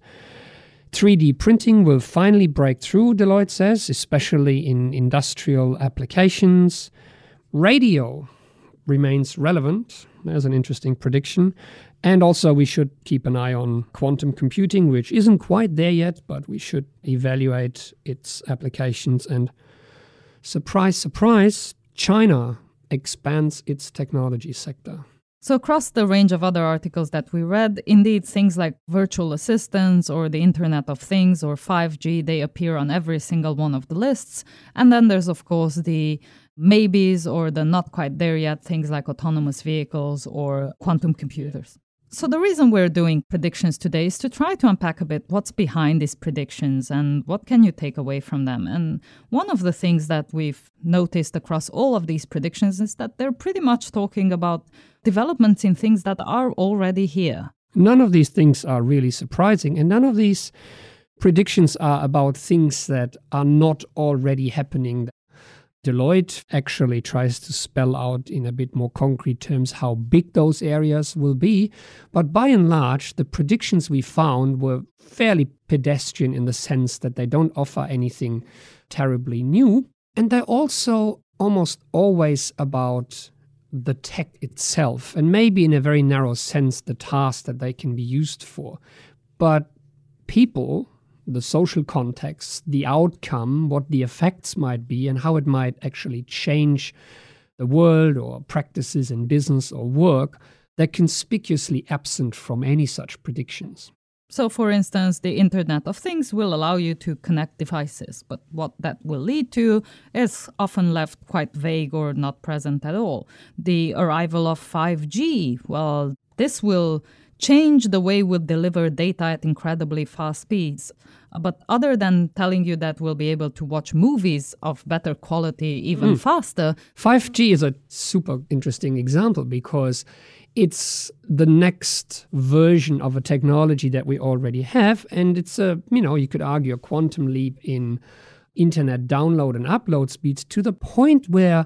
3D 0.92 1.38
printing 1.38 1.84
will 1.84 2.00
finally 2.00 2.48
break 2.48 2.82
through, 2.82 3.14
Deloitte 3.14 3.50
says, 3.50 3.90
especially 3.90 4.60
in 4.60 4.94
industrial 4.94 5.78
applications. 5.80 6.92
Radio 7.54 8.28
remains 8.88 9.38
relevant. 9.38 10.06
There's 10.26 10.46
an 10.46 10.54
interesting 10.54 10.96
prediction. 10.96 11.54
And 12.04 12.24
also, 12.24 12.54
we 12.54 12.66
should 12.66 12.90
keep 13.06 13.26
an 13.26 13.36
eye 13.36 13.54
on 13.54 13.84
quantum 13.94 14.34
computing, 14.34 14.90
which 14.90 15.12
isn't 15.12 15.40
quite 15.40 15.76
there 15.76 15.92
yet, 15.92 16.22
but 16.28 16.50
we 16.50 16.58
should 16.58 16.86
evaluate 17.08 17.94
its 18.06 18.42
applications. 18.48 19.26
And 19.28 19.52
surprise, 20.42 20.98
surprise, 20.98 21.76
China 21.94 22.58
expands 22.90 23.62
its 23.68 23.92
technology 23.92 24.52
sector. 24.52 25.06
So, 25.44 25.56
across 25.56 25.90
the 25.90 26.06
range 26.06 26.32
of 26.32 26.44
other 26.44 26.64
articles 26.64 27.10
that 27.10 27.34
we 27.34 27.42
read, 27.42 27.82
indeed, 27.88 28.26
things 28.26 28.60
like 28.60 28.76
virtual 28.88 29.34
assistants 29.34 30.08
or 30.08 30.30
the 30.30 30.40
Internet 30.40 30.88
of 30.88 31.00
Things 31.00 31.44
or 31.44 31.56
5G, 31.56 32.24
they 32.24 32.42
appear 32.42 32.78
on 32.78 32.92
every 32.92 33.18
single 33.18 33.56
one 33.56 33.74
of 33.74 33.88
the 33.88 33.96
lists. 33.96 34.44
And 34.76 34.94
then 34.94 35.08
there's, 35.08 35.28
of 35.28 35.44
course, 35.46 35.76
the 35.78 36.20
maybes 36.58 37.26
or 37.26 37.50
the 37.50 37.66
not 37.66 37.92
quite 37.92 38.20
there 38.20 38.38
yet 38.38 38.64
things 38.64 38.92
like 38.92 39.10
autonomous 39.10 39.64
vehicles 39.64 40.28
or 40.28 40.74
quantum 40.80 41.16
computers. 41.16 41.80
So, 42.14 42.28
the 42.28 42.40
reason 42.40 42.70
we're 42.70 42.90
doing 42.90 43.24
predictions 43.28 43.80
today 43.80 44.06
is 44.06 44.20
to 44.20 44.30
try 44.30 44.54
to 44.54 44.68
unpack 44.68 45.02
a 45.02 45.06
bit 45.06 45.24
what's 45.30 45.52
behind 45.52 46.04
these 46.04 46.14
predictions 46.14 46.92
and 46.92 47.26
what 47.26 47.48
can 47.48 47.64
you 47.64 47.72
take 47.72 47.98
away 47.98 48.20
from 48.20 48.46
them. 48.46 48.68
And 48.68 49.02
one 49.30 49.50
of 49.50 49.62
the 49.62 49.74
things 49.74 50.08
that 50.08 50.28
we've 50.32 50.70
noticed 50.84 51.36
across 51.36 51.68
all 51.70 51.96
of 51.96 52.06
these 52.06 52.26
predictions 52.26 52.80
is 52.80 52.96
that 52.96 53.18
they're 53.18 53.32
pretty 53.32 53.62
much 53.62 53.92
talking 53.92 54.32
about 54.32 54.68
developments 55.04 55.64
in 55.64 55.76
things 55.76 56.04
that 56.04 56.20
are 56.26 56.52
already 56.54 57.06
here. 57.06 57.52
None 57.74 58.02
of 58.02 58.12
these 58.12 58.30
things 58.30 58.66
are 58.66 58.82
really 58.82 59.12
surprising, 59.12 59.80
and 59.80 59.88
none 59.88 60.04
of 60.04 60.16
these 60.16 60.52
predictions 61.20 61.76
are 61.78 62.04
about 62.04 62.36
things 62.36 62.88
that 62.88 63.16
are 63.32 63.46
not 63.46 63.84
already 63.96 64.50
happening. 64.50 65.10
Deloitte 65.84 66.44
actually 66.52 67.02
tries 67.02 67.40
to 67.40 67.54
spell 67.54 67.96
out 67.96 68.30
in 68.30 68.46
a 68.46 68.52
bit 68.52 68.76
more 68.76 68.92
concrete 68.92 69.40
terms 69.40 69.72
how 69.72 69.96
big 69.96 70.34
those 70.34 70.62
areas 70.62 71.16
will 71.16 71.34
be. 71.34 71.72
But 72.12 72.32
by 72.32 72.50
and 72.50 72.70
large, 72.70 73.16
the 73.16 73.26
predictions 73.26 73.90
we 73.90 74.02
found 74.02 74.62
were 74.62 74.82
fairly 75.00 75.48
pedestrian 75.68 76.36
in 76.36 76.46
the 76.46 76.54
sense 76.54 77.00
that 77.00 77.16
they 77.16 77.26
don't 77.26 77.54
offer 77.56 77.88
anything 77.90 78.44
terribly 78.90 79.42
new. 79.42 79.88
And 80.16 80.30
they're 80.30 80.44
also 80.44 81.22
almost 81.40 81.82
always 81.92 82.54
about 82.60 83.32
the 83.72 83.94
tech 83.94 84.38
itself, 84.42 85.16
and 85.16 85.32
maybe 85.32 85.64
in 85.64 85.74
a 85.74 85.80
very 85.80 86.04
narrow 86.04 86.34
sense, 86.34 86.82
the 86.82 86.94
task 86.94 87.46
that 87.46 87.60
they 87.60 87.74
can 87.74 87.96
be 87.96 88.04
used 88.04 88.44
for. 88.44 88.78
But 89.38 89.72
people, 90.28 90.90
the 91.26 91.42
social 91.42 91.84
context, 91.84 92.64
the 92.68 92.86
outcome, 92.86 93.70
what 93.70 93.90
the 93.90 94.04
effects 94.04 94.58
might 94.58 94.88
be, 94.88 95.08
and 95.08 95.20
how 95.20 95.36
it 95.38 95.48
might 95.48 95.78
actually 95.84 96.24
change 96.24 96.94
the 97.58 97.66
world 97.66 98.18
or 98.18 98.42
practices 98.42 99.12
in 99.12 99.28
business 99.28 99.72
or 99.72 99.86
work, 99.86 100.42
they're 100.78 100.88
conspicuously 100.88 101.86
absent 101.90 102.36
from 102.36 102.64
any 102.64 102.86
such 102.86 103.22
predictions. 103.24 103.92
So, 104.32 104.48
for 104.48 104.72
instance, 104.72 105.20
the 105.20 105.36
Internet 105.36 105.86
of 105.86 105.98
Things 105.98 106.34
will 106.34 106.54
allow 106.54 106.78
you 106.78 106.96
to 106.96 107.18
connect 107.18 107.58
devices, 107.58 108.24
but 108.24 108.40
what 108.50 108.72
that 108.80 108.98
will 109.04 109.20
lead 109.20 109.52
to 109.52 109.84
is 110.14 110.50
often 110.58 110.94
left 110.94 111.20
quite 111.28 111.54
vague 111.54 111.94
or 111.94 112.14
not 112.14 112.42
present 112.42 112.86
at 112.86 112.96
all. 112.96 113.28
The 113.58 113.94
arrival 113.94 114.48
of 114.48 114.58
5G, 114.58 115.60
well, 115.68 116.16
this 116.38 116.64
will 116.64 117.04
change 117.42 117.86
the 117.88 118.00
way 118.00 118.24
we 118.24 118.38
deliver 118.40 118.90
data 118.90 119.24
at 119.24 119.44
incredibly 119.44 120.06
fast 120.06 120.42
speeds. 120.42 120.92
But 121.40 121.62
other 121.70 121.96
than 121.96 122.30
telling 122.36 122.66
you 122.66 122.76
that 122.78 123.00
we'll 123.00 123.16
be 123.16 123.30
able 123.30 123.50
to 123.52 123.66
watch 123.66 123.94
movies 123.94 124.54
of 124.62 124.84
better 124.86 125.16
quality 125.16 125.82
even 125.90 126.16
mm. 126.16 126.20
faster, 126.20 126.76
5G 126.96 127.52
is 127.52 127.64
a 127.64 127.74
super 127.88 128.40
interesting 128.50 128.98
example 128.98 129.46
because 129.46 130.06
it's 130.56 131.10
the 131.24 131.46
next 131.46 132.28
version 132.34 133.02
of 133.02 133.16
a 133.16 133.22
technology 133.22 133.90
that 133.90 134.06
we 134.06 134.20
already 134.20 134.62
have. 134.62 135.06
And 135.10 135.38
it's 135.38 135.58
a, 135.58 135.82
you 135.90 136.02
know, 136.02 136.16
you 136.16 136.28
could 136.28 136.42
argue 136.42 136.74
a 136.74 136.78
quantum 136.78 137.28
leap 137.28 137.58
in 137.64 138.00
internet 138.56 139.08
download 139.08 139.56
and 139.56 139.66
upload 139.66 140.10
speeds 140.10 140.44
to 140.44 140.62
the 140.62 140.74
point 140.74 141.30
where 141.30 141.66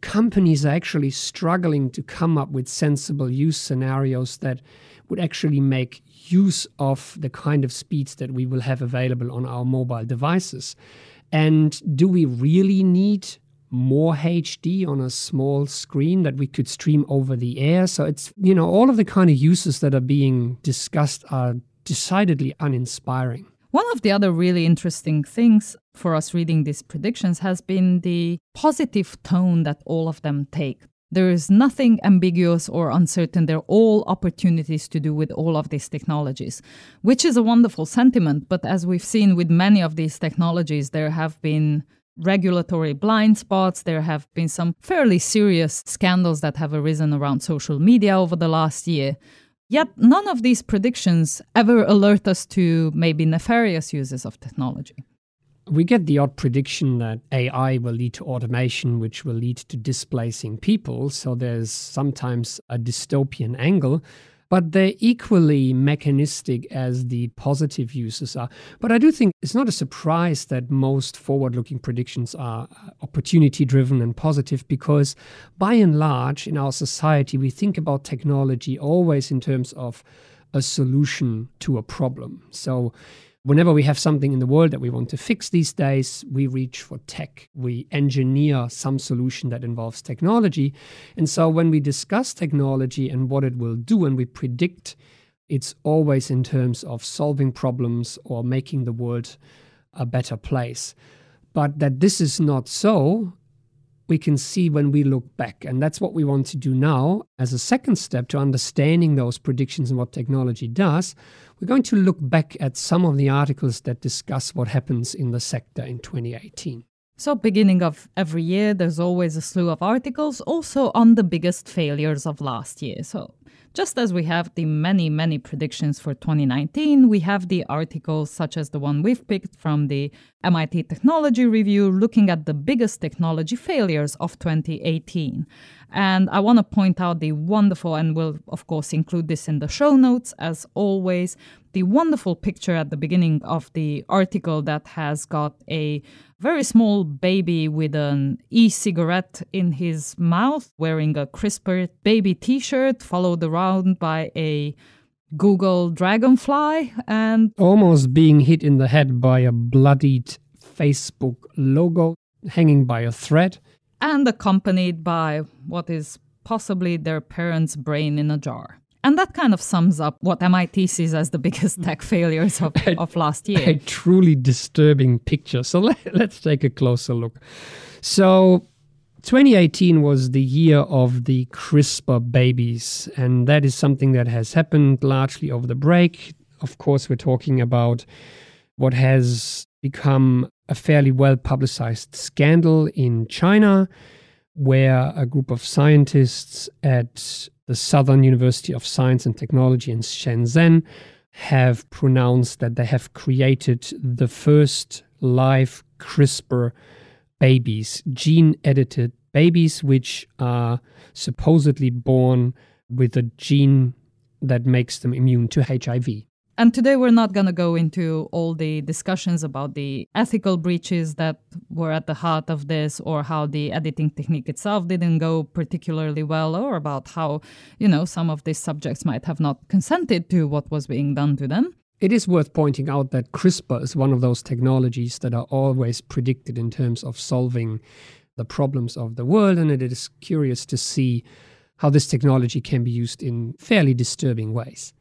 companies 0.00 0.64
are 0.64 0.70
actually 0.70 1.10
struggling 1.10 1.90
to 1.90 2.02
come 2.02 2.38
up 2.38 2.50
with 2.50 2.68
sensible 2.68 3.30
use 3.30 3.56
scenarios 3.56 4.38
that 4.38 4.60
would 5.08 5.20
actually 5.20 5.60
make 5.60 6.02
use 6.30 6.66
of 6.78 7.16
the 7.20 7.30
kind 7.30 7.64
of 7.64 7.72
speeds 7.72 8.14
that 8.16 8.32
we 8.32 8.46
will 8.46 8.60
have 8.60 8.80
available 8.80 9.30
on 9.32 9.44
our 9.44 9.64
mobile 9.64 10.04
devices. 10.04 10.76
And 11.32 11.80
do 11.96 12.08
we 12.08 12.24
really 12.24 12.82
need 12.82 13.26
more 13.74 14.14
HD 14.14 14.86
on 14.86 15.00
a 15.00 15.10
small 15.10 15.66
screen 15.66 16.22
that 16.22 16.36
we 16.36 16.46
could 16.46 16.68
stream 16.68 17.04
over 17.08 17.34
the 17.34 17.58
air. 17.58 17.88
So 17.88 18.04
it's, 18.04 18.32
you 18.36 18.54
know, 18.54 18.68
all 18.68 18.88
of 18.88 18.96
the 18.96 19.04
kind 19.04 19.28
of 19.28 19.36
uses 19.36 19.80
that 19.80 19.94
are 19.94 20.00
being 20.00 20.58
discussed 20.62 21.24
are 21.30 21.56
decidedly 21.84 22.54
uninspiring. 22.60 23.46
One 23.72 23.84
of 23.92 24.02
the 24.02 24.12
other 24.12 24.30
really 24.30 24.64
interesting 24.64 25.24
things 25.24 25.76
for 25.94 26.14
us 26.14 26.34
reading 26.34 26.64
these 26.64 26.82
predictions 26.82 27.38
has 27.40 27.60
been 27.60 28.00
the 28.00 28.38
positive 28.54 29.20
tone 29.22 29.62
that 29.62 29.82
all 29.86 30.08
of 30.08 30.20
them 30.22 30.46
take. 30.50 30.82
There 31.10 31.30
is 31.30 31.48
nothing 31.48 32.00
ambiguous 32.02 32.68
or 32.68 32.90
uncertain. 32.90 33.46
They're 33.46 33.60
all 33.68 34.02
opportunities 34.08 34.88
to 34.88 34.98
do 34.98 35.14
with 35.14 35.30
all 35.30 35.56
of 35.56 35.68
these 35.68 35.88
technologies, 35.88 36.60
which 37.02 37.24
is 37.24 37.36
a 37.36 37.42
wonderful 37.42 37.86
sentiment. 37.86 38.48
But 38.48 38.66
as 38.66 38.84
we've 38.84 39.04
seen 39.04 39.36
with 39.36 39.48
many 39.48 39.80
of 39.80 39.94
these 39.94 40.18
technologies, 40.18 40.90
there 40.90 41.10
have 41.10 41.40
been 41.40 41.84
regulatory 42.16 42.94
blind 42.94 43.38
spots. 43.38 43.82
There 43.82 44.00
have 44.00 44.26
been 44.34 44.48
some 44.48 44.74
fairly 44.80 45.20
serious 45.20 45.84
scandals 45.86 46.40
that 46.40 46.56
have 46.56 46.74
arisen 46.74 47.14
around 47.14 47.40
social 47.40 47.78
media 47.78 48.18
over 48.18 48.34
the 48.34 48.48
last 48.48 48.88
year. 48.88 49.16
Yet 49.68 49.88
none 49.96 50.26
of 50.26 50.42
these 50.42 50.62
predictions 50.62 51.40
ever 51.54 51.84
alert 51.84 52.26
us 52.26 52.44
to 52.46 52.90
maybe 52.94 53.24
nefarious 53.24 53.92
uses 53.92 54.26
of 54.26 54.40
technology. 54.40 55.04
We 55.68 55.84
get 55.84 56.06
the 56.06 56.18
odd 56.18 56.36
prediction 56.36 56.98
that 56.98 57.20
AI 57.32 57.78
will 57.78 57.94
lead 57.94 58.12
to 58.14 58.24
automation, 58.24 59.00
which 59.00 59.24
will 59.24 59.34
lead 59.34 59.56
to 59.56 59.76
displacing 59.76 60.58
people. 60.58 61.10
So 61.10 61.34
there's 61.34 61.70
sometimes 61.70 62.60
a 62.68 62.78
dystopian 62.78 63.56
angle 63.58 64.02
but 64.54 64.70
they're 64.70 64.92
equally 64.98 65.72
mechanistic 65.72 66.70
as 66.70 67.06
the 67.06 67.26
positive 67.28 67.92
uses 67.92 68.36
are. 68.36 68.48
But 68.78 68.92
I 68.92 68.98
do 68.98 69.10
think 69.10 69.32
it's 69.42 69.54
not 69.54 69.68
a 69.68 69.72
surprise 69.72 70.44
that 70.44 70.70
most 70.70 71.16
forward 71.16 71.56
looking 71.56 71.80
predictions 71.80 72.36
are 72.36 72.68
uh, 72.70 72.90
opportunity 73.02 73.64
driven 73.64 74.00
and 74.00 74.16
positive 74.16 74.66
because, 74.68 75.16
by 75.58 75.74
and 75.74 75.98
large, 75.98 76.46
in 76.46 76.56
our 76.56 76.70
society, 76.72 77.36
we 77.36 77.50
think 77.50 77.76
about 77.76 78.04
technology 78.04 78.78
always 78.78 79.30
in 79.30 79.40
terms 79.40 79.72
of 79.72 80.04
a 80.52 80.62
solution 80.62 81.48
to 81.58 81.76
a 81.76 81.82
problem. 81.82 82.46
So 82.50 82.92
whenever 83.44 83.72
we 83.72 83.82
have 83.82 83.98
something 83.98 84.32
in 84.32 84.38
the 84.38 84.46
world 84.46 84.70
that 84.70 84.80
we 84.80 84.90
want 84.90 85.10
to 85.10 85.16
fix 85.16 85.50
these 85.50 85.72
days, 85.72 86.24
we 86.30 86.46
reach 86.46 86.80
for 86.82 86.98
tech. 87.06 87.48
We 87.54 87.86
engineer 87.92 88.68
some 88.70 88.98
solution 88.98 89.50
that 89.50 89.62
involves 89.62 90.00
technology. 90.00 90.74
And 91.16 91.28
so 91.28 91.48
when 91.48 91.70
we 91.70 91.78
discuss 91.78 92.32
technology 92.32 93.08
and 93.10 93.28
what 93.28 93.44
it 93.44 93.56
will 93.56 93.76
do 93.76 94.06
and 94.06 94.16
we 94.16 94.24
predict, 94.24 94.96
it's 95.48 95.74
always 95.82 96.30
in 96.30 96.42
terms 96.42 96.84
of 96.84 97.04
solving 97.04 97.52
problems 97.52 98.18
or 98.24 98.42
making 98.42 98.84
the 98.84 98.92
world 98.92 99.36
a 99.92 100.06
better 100.06 100.38
place. 100.38 100.94
But 101.52 101.78
that 101.78 102.00
this 102.00 102.20
is 102.20 102.40
not 102.40 102.66
so 102.66 103.34
we 104.08 104.18
can 104.18 104.36
see 104.36 104.68
when 104.68 104.90
we 104.90 105.04
look 105.04 105.36
back. 105.36 105.64
And 105.64 105.82
that's 105.82 106.00
what 106.00 106.12
we 106.12 106.24
want 106.24 106.46
to 106.48 106.56
do 106.56 106.74
now 106.74 107.22
as 107.38 107.52
a 107.52 107.58
second 107.58 107.96
step 107.96 108.28
to 108.28 108.38
understanding 108.38 109.14
those 109.14 109.38
predictions 109.38 109.90
and 109.90 109.98
what 109.98 110.12
technology 110.12 110.68
does. 110.68 111.14
We're 111.64 111.68
going 111.68 111.82
to 111.84 111.96
look 111.96 112.18
back 112.20 112.58
at 112.60 112.76
some 112.76 113.06
of 113.06 113.16
the 113.16 113.30
articles 113.30 113.80
that 113.80 114.02
discuss 114.02 114.54
what 114.54 114.68
happens 114.68 115.14
in 115.14 115.30
the 115.30 115.40
sector 115.40 115.82
in 115.82 115.98
2018. 115.98 116.84
So, 117.16 117.34
beginning 117.34 117.82
of 117.82 118.06
every 118.18 118.42
year, 118.42 118.74
there's 118.74 119.00
always 119.00 119.34
a 119.34 119.40
slew 119.40 119.70
of 119.70 119.82
articles 119.82 120.42
also 120.42 120.90
on 120.94 121.14
the 121.14 121.24
biggest 121.24 121.66
failures 121.66 122.26
of 122.26 122.42
last 122.42 122.82
year. 122.82 123.02
So, 123.02 123.32
just 123.74 123.98
as 123.98 124.12
we 124.12 124.22
have 124.22 124.54
the 124.54 124.64
many, 124.64 125.10
many 125.10 125.36
predictions 125.36 125.98
for 125.98 126.14
2019, 126.14 127.08
we 127.08 127.18
have 127.20 127.48
the 127.48 127.64
articles 127.68 128.30
such 128.30 128.56
as 128.56 128.70
the 128.70 128.78
one 128.78 129.02
we've 129.02 129.26
picked 129.26 129.56
from 129.56 129.88
the 129.88 130.12
MIT 130.44 130.84
Technology 130.84 131.44
Review 131.44 131.90
looking 131.90 132.30
at 132.30 132.46
the 132.46 132.54
biggest 132.54 133.00
technology 133.00 133.56
failures 133.56 134.14
of 134.20 134.38
2018. 134.38 135.44
And 135.92 136.30
I 136.30 136.38
want 136.38 136.58
to 136.58 136.62
point 136.62 137.00
out 137.00 137.18
the 137.18 137.32
wonderful, 137.32 137.96
and 137.96 138.14
we'll 138.14 138.38
of 138.48 138.66
course 138.68 138.92
include 138.92 139.26
this 139.26 139.48
in 139.48 139.58
the 139.58 139.68
show 139.68 139.96
notes 139.96 140.32
as 140.38 140.66
always, 140.74 141.36
the 141.72 141.82
wonderful 141.82 142.36
picture 142.36 142.74
at 142.74 142.90
the 142.90 142.96
beginning 142.96 143.42
of 143.42 143.72
the 143.72 144.04
article 144.08 144.62
that 144.62 144.86
has 144.86 145.24
got 145.24 145.54
a 145.68 146.00
very 146.38 146.62
small 146.62 147.04
baby 147.04 147.68
with 147.68 147.94
an 147.94 148.38
e-cigarette 148.50 149.42
in 149.52 149.72
his 149.72 150.14
mouth 150.18 150.72
wearing 150.78 151.16
a 151.16 151.26
CRISPR 151.26 151.88
baby 152.02 152.34
t-shirt 152.34 153.02
followed 153.02 153.40
around 153.64 153.98
by 153.98 154.30
a 154.36 154.74
Google 155.36 155.90
Dragonfly 155.90 156.92
and 157.08 157.52
almost 157.58 158.12
being 158.12 158.40
hit 158.40 158.62
in 158.62 158.78
the 158.78 158.88
head 158.88 159.20
by 159.20 159.40
a 159.40 159.52
bloodied 159.52 160.36
Facebook 160.62 161.36
logo 161.56 162.14
hanging 162.48 162.84
by 162.84 163.00
a 163.00 163.12
thread 163.12 163.58
and 164.00 164.28
accompanied 164.28 165.02
by 165.02 165.42
what 165.66 165.88
is 165.88 166.18
possibly 166.44 166.96
their 166.96 167.20
parents' 167.20 167.74
brain 167.74 168.18
in 168.18 168.30
a 168.30 168.38
jar. 168.38 168.80
And 169.02 169.18
that 169.18 169.34
kind 169.34 169.52
of 169.52 169.60
sums 169.60 170.00
up 170.00 170.16
what 170.20 170.42
MIT 170.42 170.86
sees 170.86 171.14
as 171.14 171.30
the 171.30 171.38
biggest 171.38 171.82
tech 171.82 172.02
failures 172.14 172.60
of, 172.62 172.74
a, 172.86 172.96
of 172.98 173.16
last 173.16 173.48
year. 173.48 173.68
A 173.68 173.74
truly 173.78 174.34
disturbing 174.34 175.18
picture. 175.18 175.62
So 175.62 175.80
let, 175.80 175.98
let's 176.14 176.40
take 176.40 176.64
a 176.64 176.70
closer 176.70 177.14
look. 177.14 177.38
So, 178.00 178.66
2018 179.24 180.02
was 180.02 180.32
the 180.32 180.42
year 180.42 180.80
of 180.80 181.24
the 181.24 181.46
CRISPR 181.46 182.30
babies, 182.30 183.08
and 183.16 183.46
that 183.46 183.64
is 183.64 183.74
something 183.74 184.12
that 184.12 184.28
has 184.28 184.52
happened 184.52 185.02
largely 185.02 185.50
over 185.50 185.66
the 185.66 185.74
break. 185.74 186.34
Of 186.60 186.76
course, 186.76 187.08
we're 187.08 187.16
talking 187.16 187.58
about 187.58 188.04
what 188.76 188.92
has 188.92 189.66
become 189.80 190.50
a 190.68 190.74
fairly 190.74 191.10
well 191.10 191.36
publicized 191.36 192.14
scandal 192.14 192.88
in 192.88 193.26
China, 193.28 193.88
where 194.56 195.10
a 195.16 195.24
group 195.24 195.50
of 195.50 195.64
scientists 195.64 196.68
at 196.82 197.48
the 197.66 197.74
Southern 197.74 198.24
University 198.24 198.74
of 198.74 198.84
Science 198.84 199.24
and 199.24 199.38
Technology 199.38 199.90
in 199.90 200.00
Shenzhen 200.00 200.82
have 201.30 201.88
pronounced 201.88 202.60
that 202.60 202.76
they 202.76 202.84
have 202.84 203.14
created 203.14 203.90
the 204.02 204.28
first 204.28 205.02
live 205.20 205.82
CRISPR 205.98 206.72
babies, 207.40 208.02
gene 208.12 208.56
edited 208.64 209.12
babies, 209.32 209.82
which 209.82 210.26
are 210.38 210.80
supposedly 211.12 211.90
born 211.90 212.54
with 212.88 213.16
a 213.16 213.22
gene 213.36 213.94
that 214.40 214.66
makes 214.66 214.98
them 214.98 215.12
immune 215.12 215.48
to 215.48 215.62
HIV. 215.62 216.24
And 216.56 216.72
today 216.72 216.94
we're 216.94 217.10
not 217.10 217.32
going 217.32 217.46
to 217.46 217.52
go 217.52 217.74
into 217.74 218.28
all 218.30 218.54
the 218.54 218.80
discussions 218.82 219.42
about 219.42 219.74
the 219.74 220.08
ethical 220.14 220.56
breaches 220.56 221.16
that 221.16 221.40
were 221.68 221.90
at 221.90 222.06
the 222.06 222.14
heart 222.14 222.48
of 222.48 222.68
this 222.68 223.00
or 223.00 223.24
how 223.24 223.46
the 223.46 223.72
editing 223.72 224.10
technique 224.10 224.48
itself 224.48 224.86
didn't 224.86 225.18
go 225.18 225.42
particularly 225.42 226.22
well 226.22 226.54
or 226.54 226.76
about 226.76 227.08
how, 227.08 227.40
you 227.80 227.88
know, 227.88 228.04
some 228.04 228.30
of 228.30 228.44
these 228.44 228.58
subjects 228.58 229.04
might 229.04 229.24
have 229.24 229.40
not 229.40 229.66
consented 229.68 230.30
to 230.30 230.46
what 230.46 230.70
was 230.70 230.86
being 230.86 231.14
done 231.14 231.36
to 231.38 231.48
them. 231.48 231.74
It 232.00 232.12
is 232.12 232.28
worth 232.28 232.52
pointing 232.52 232.88
out 232.88 233.10
that 233.12 233.32
CRISPR 233.32 233.82
is 233.82 233.96
one 233.96 234.12
of 234.12 234.20
those 234.20 234.42
technologies 234.42 235.18
that 235.20 235.32
are 235.32 235.46
always 235.50 236.00
predicted 236.00 236.58
in 236.58 236.70
terms 236.70 237.04
of 237.04 237.18
solving 237.18 237.80
the 238.36 238.44
problems 238.44 238.96
of 238.96 239.16
the 239.16 239.24
world, 239.24 239.58
and 239.58 239.70
it 239.70 239.82
is 239.82 240.08
curious 240.20 240.66
to 240.66 240.76
see 240.76 241.24
how 241.76 241.90
this 241.90 242.06
technology 242.06 242.60
can 242.60 242.84
be 242.84 242.90
used 242.90 243.22
in 243.22 243.54
fairly 243.58 243.94
disturbing 243.94 244.52
ways. 244.52 244.92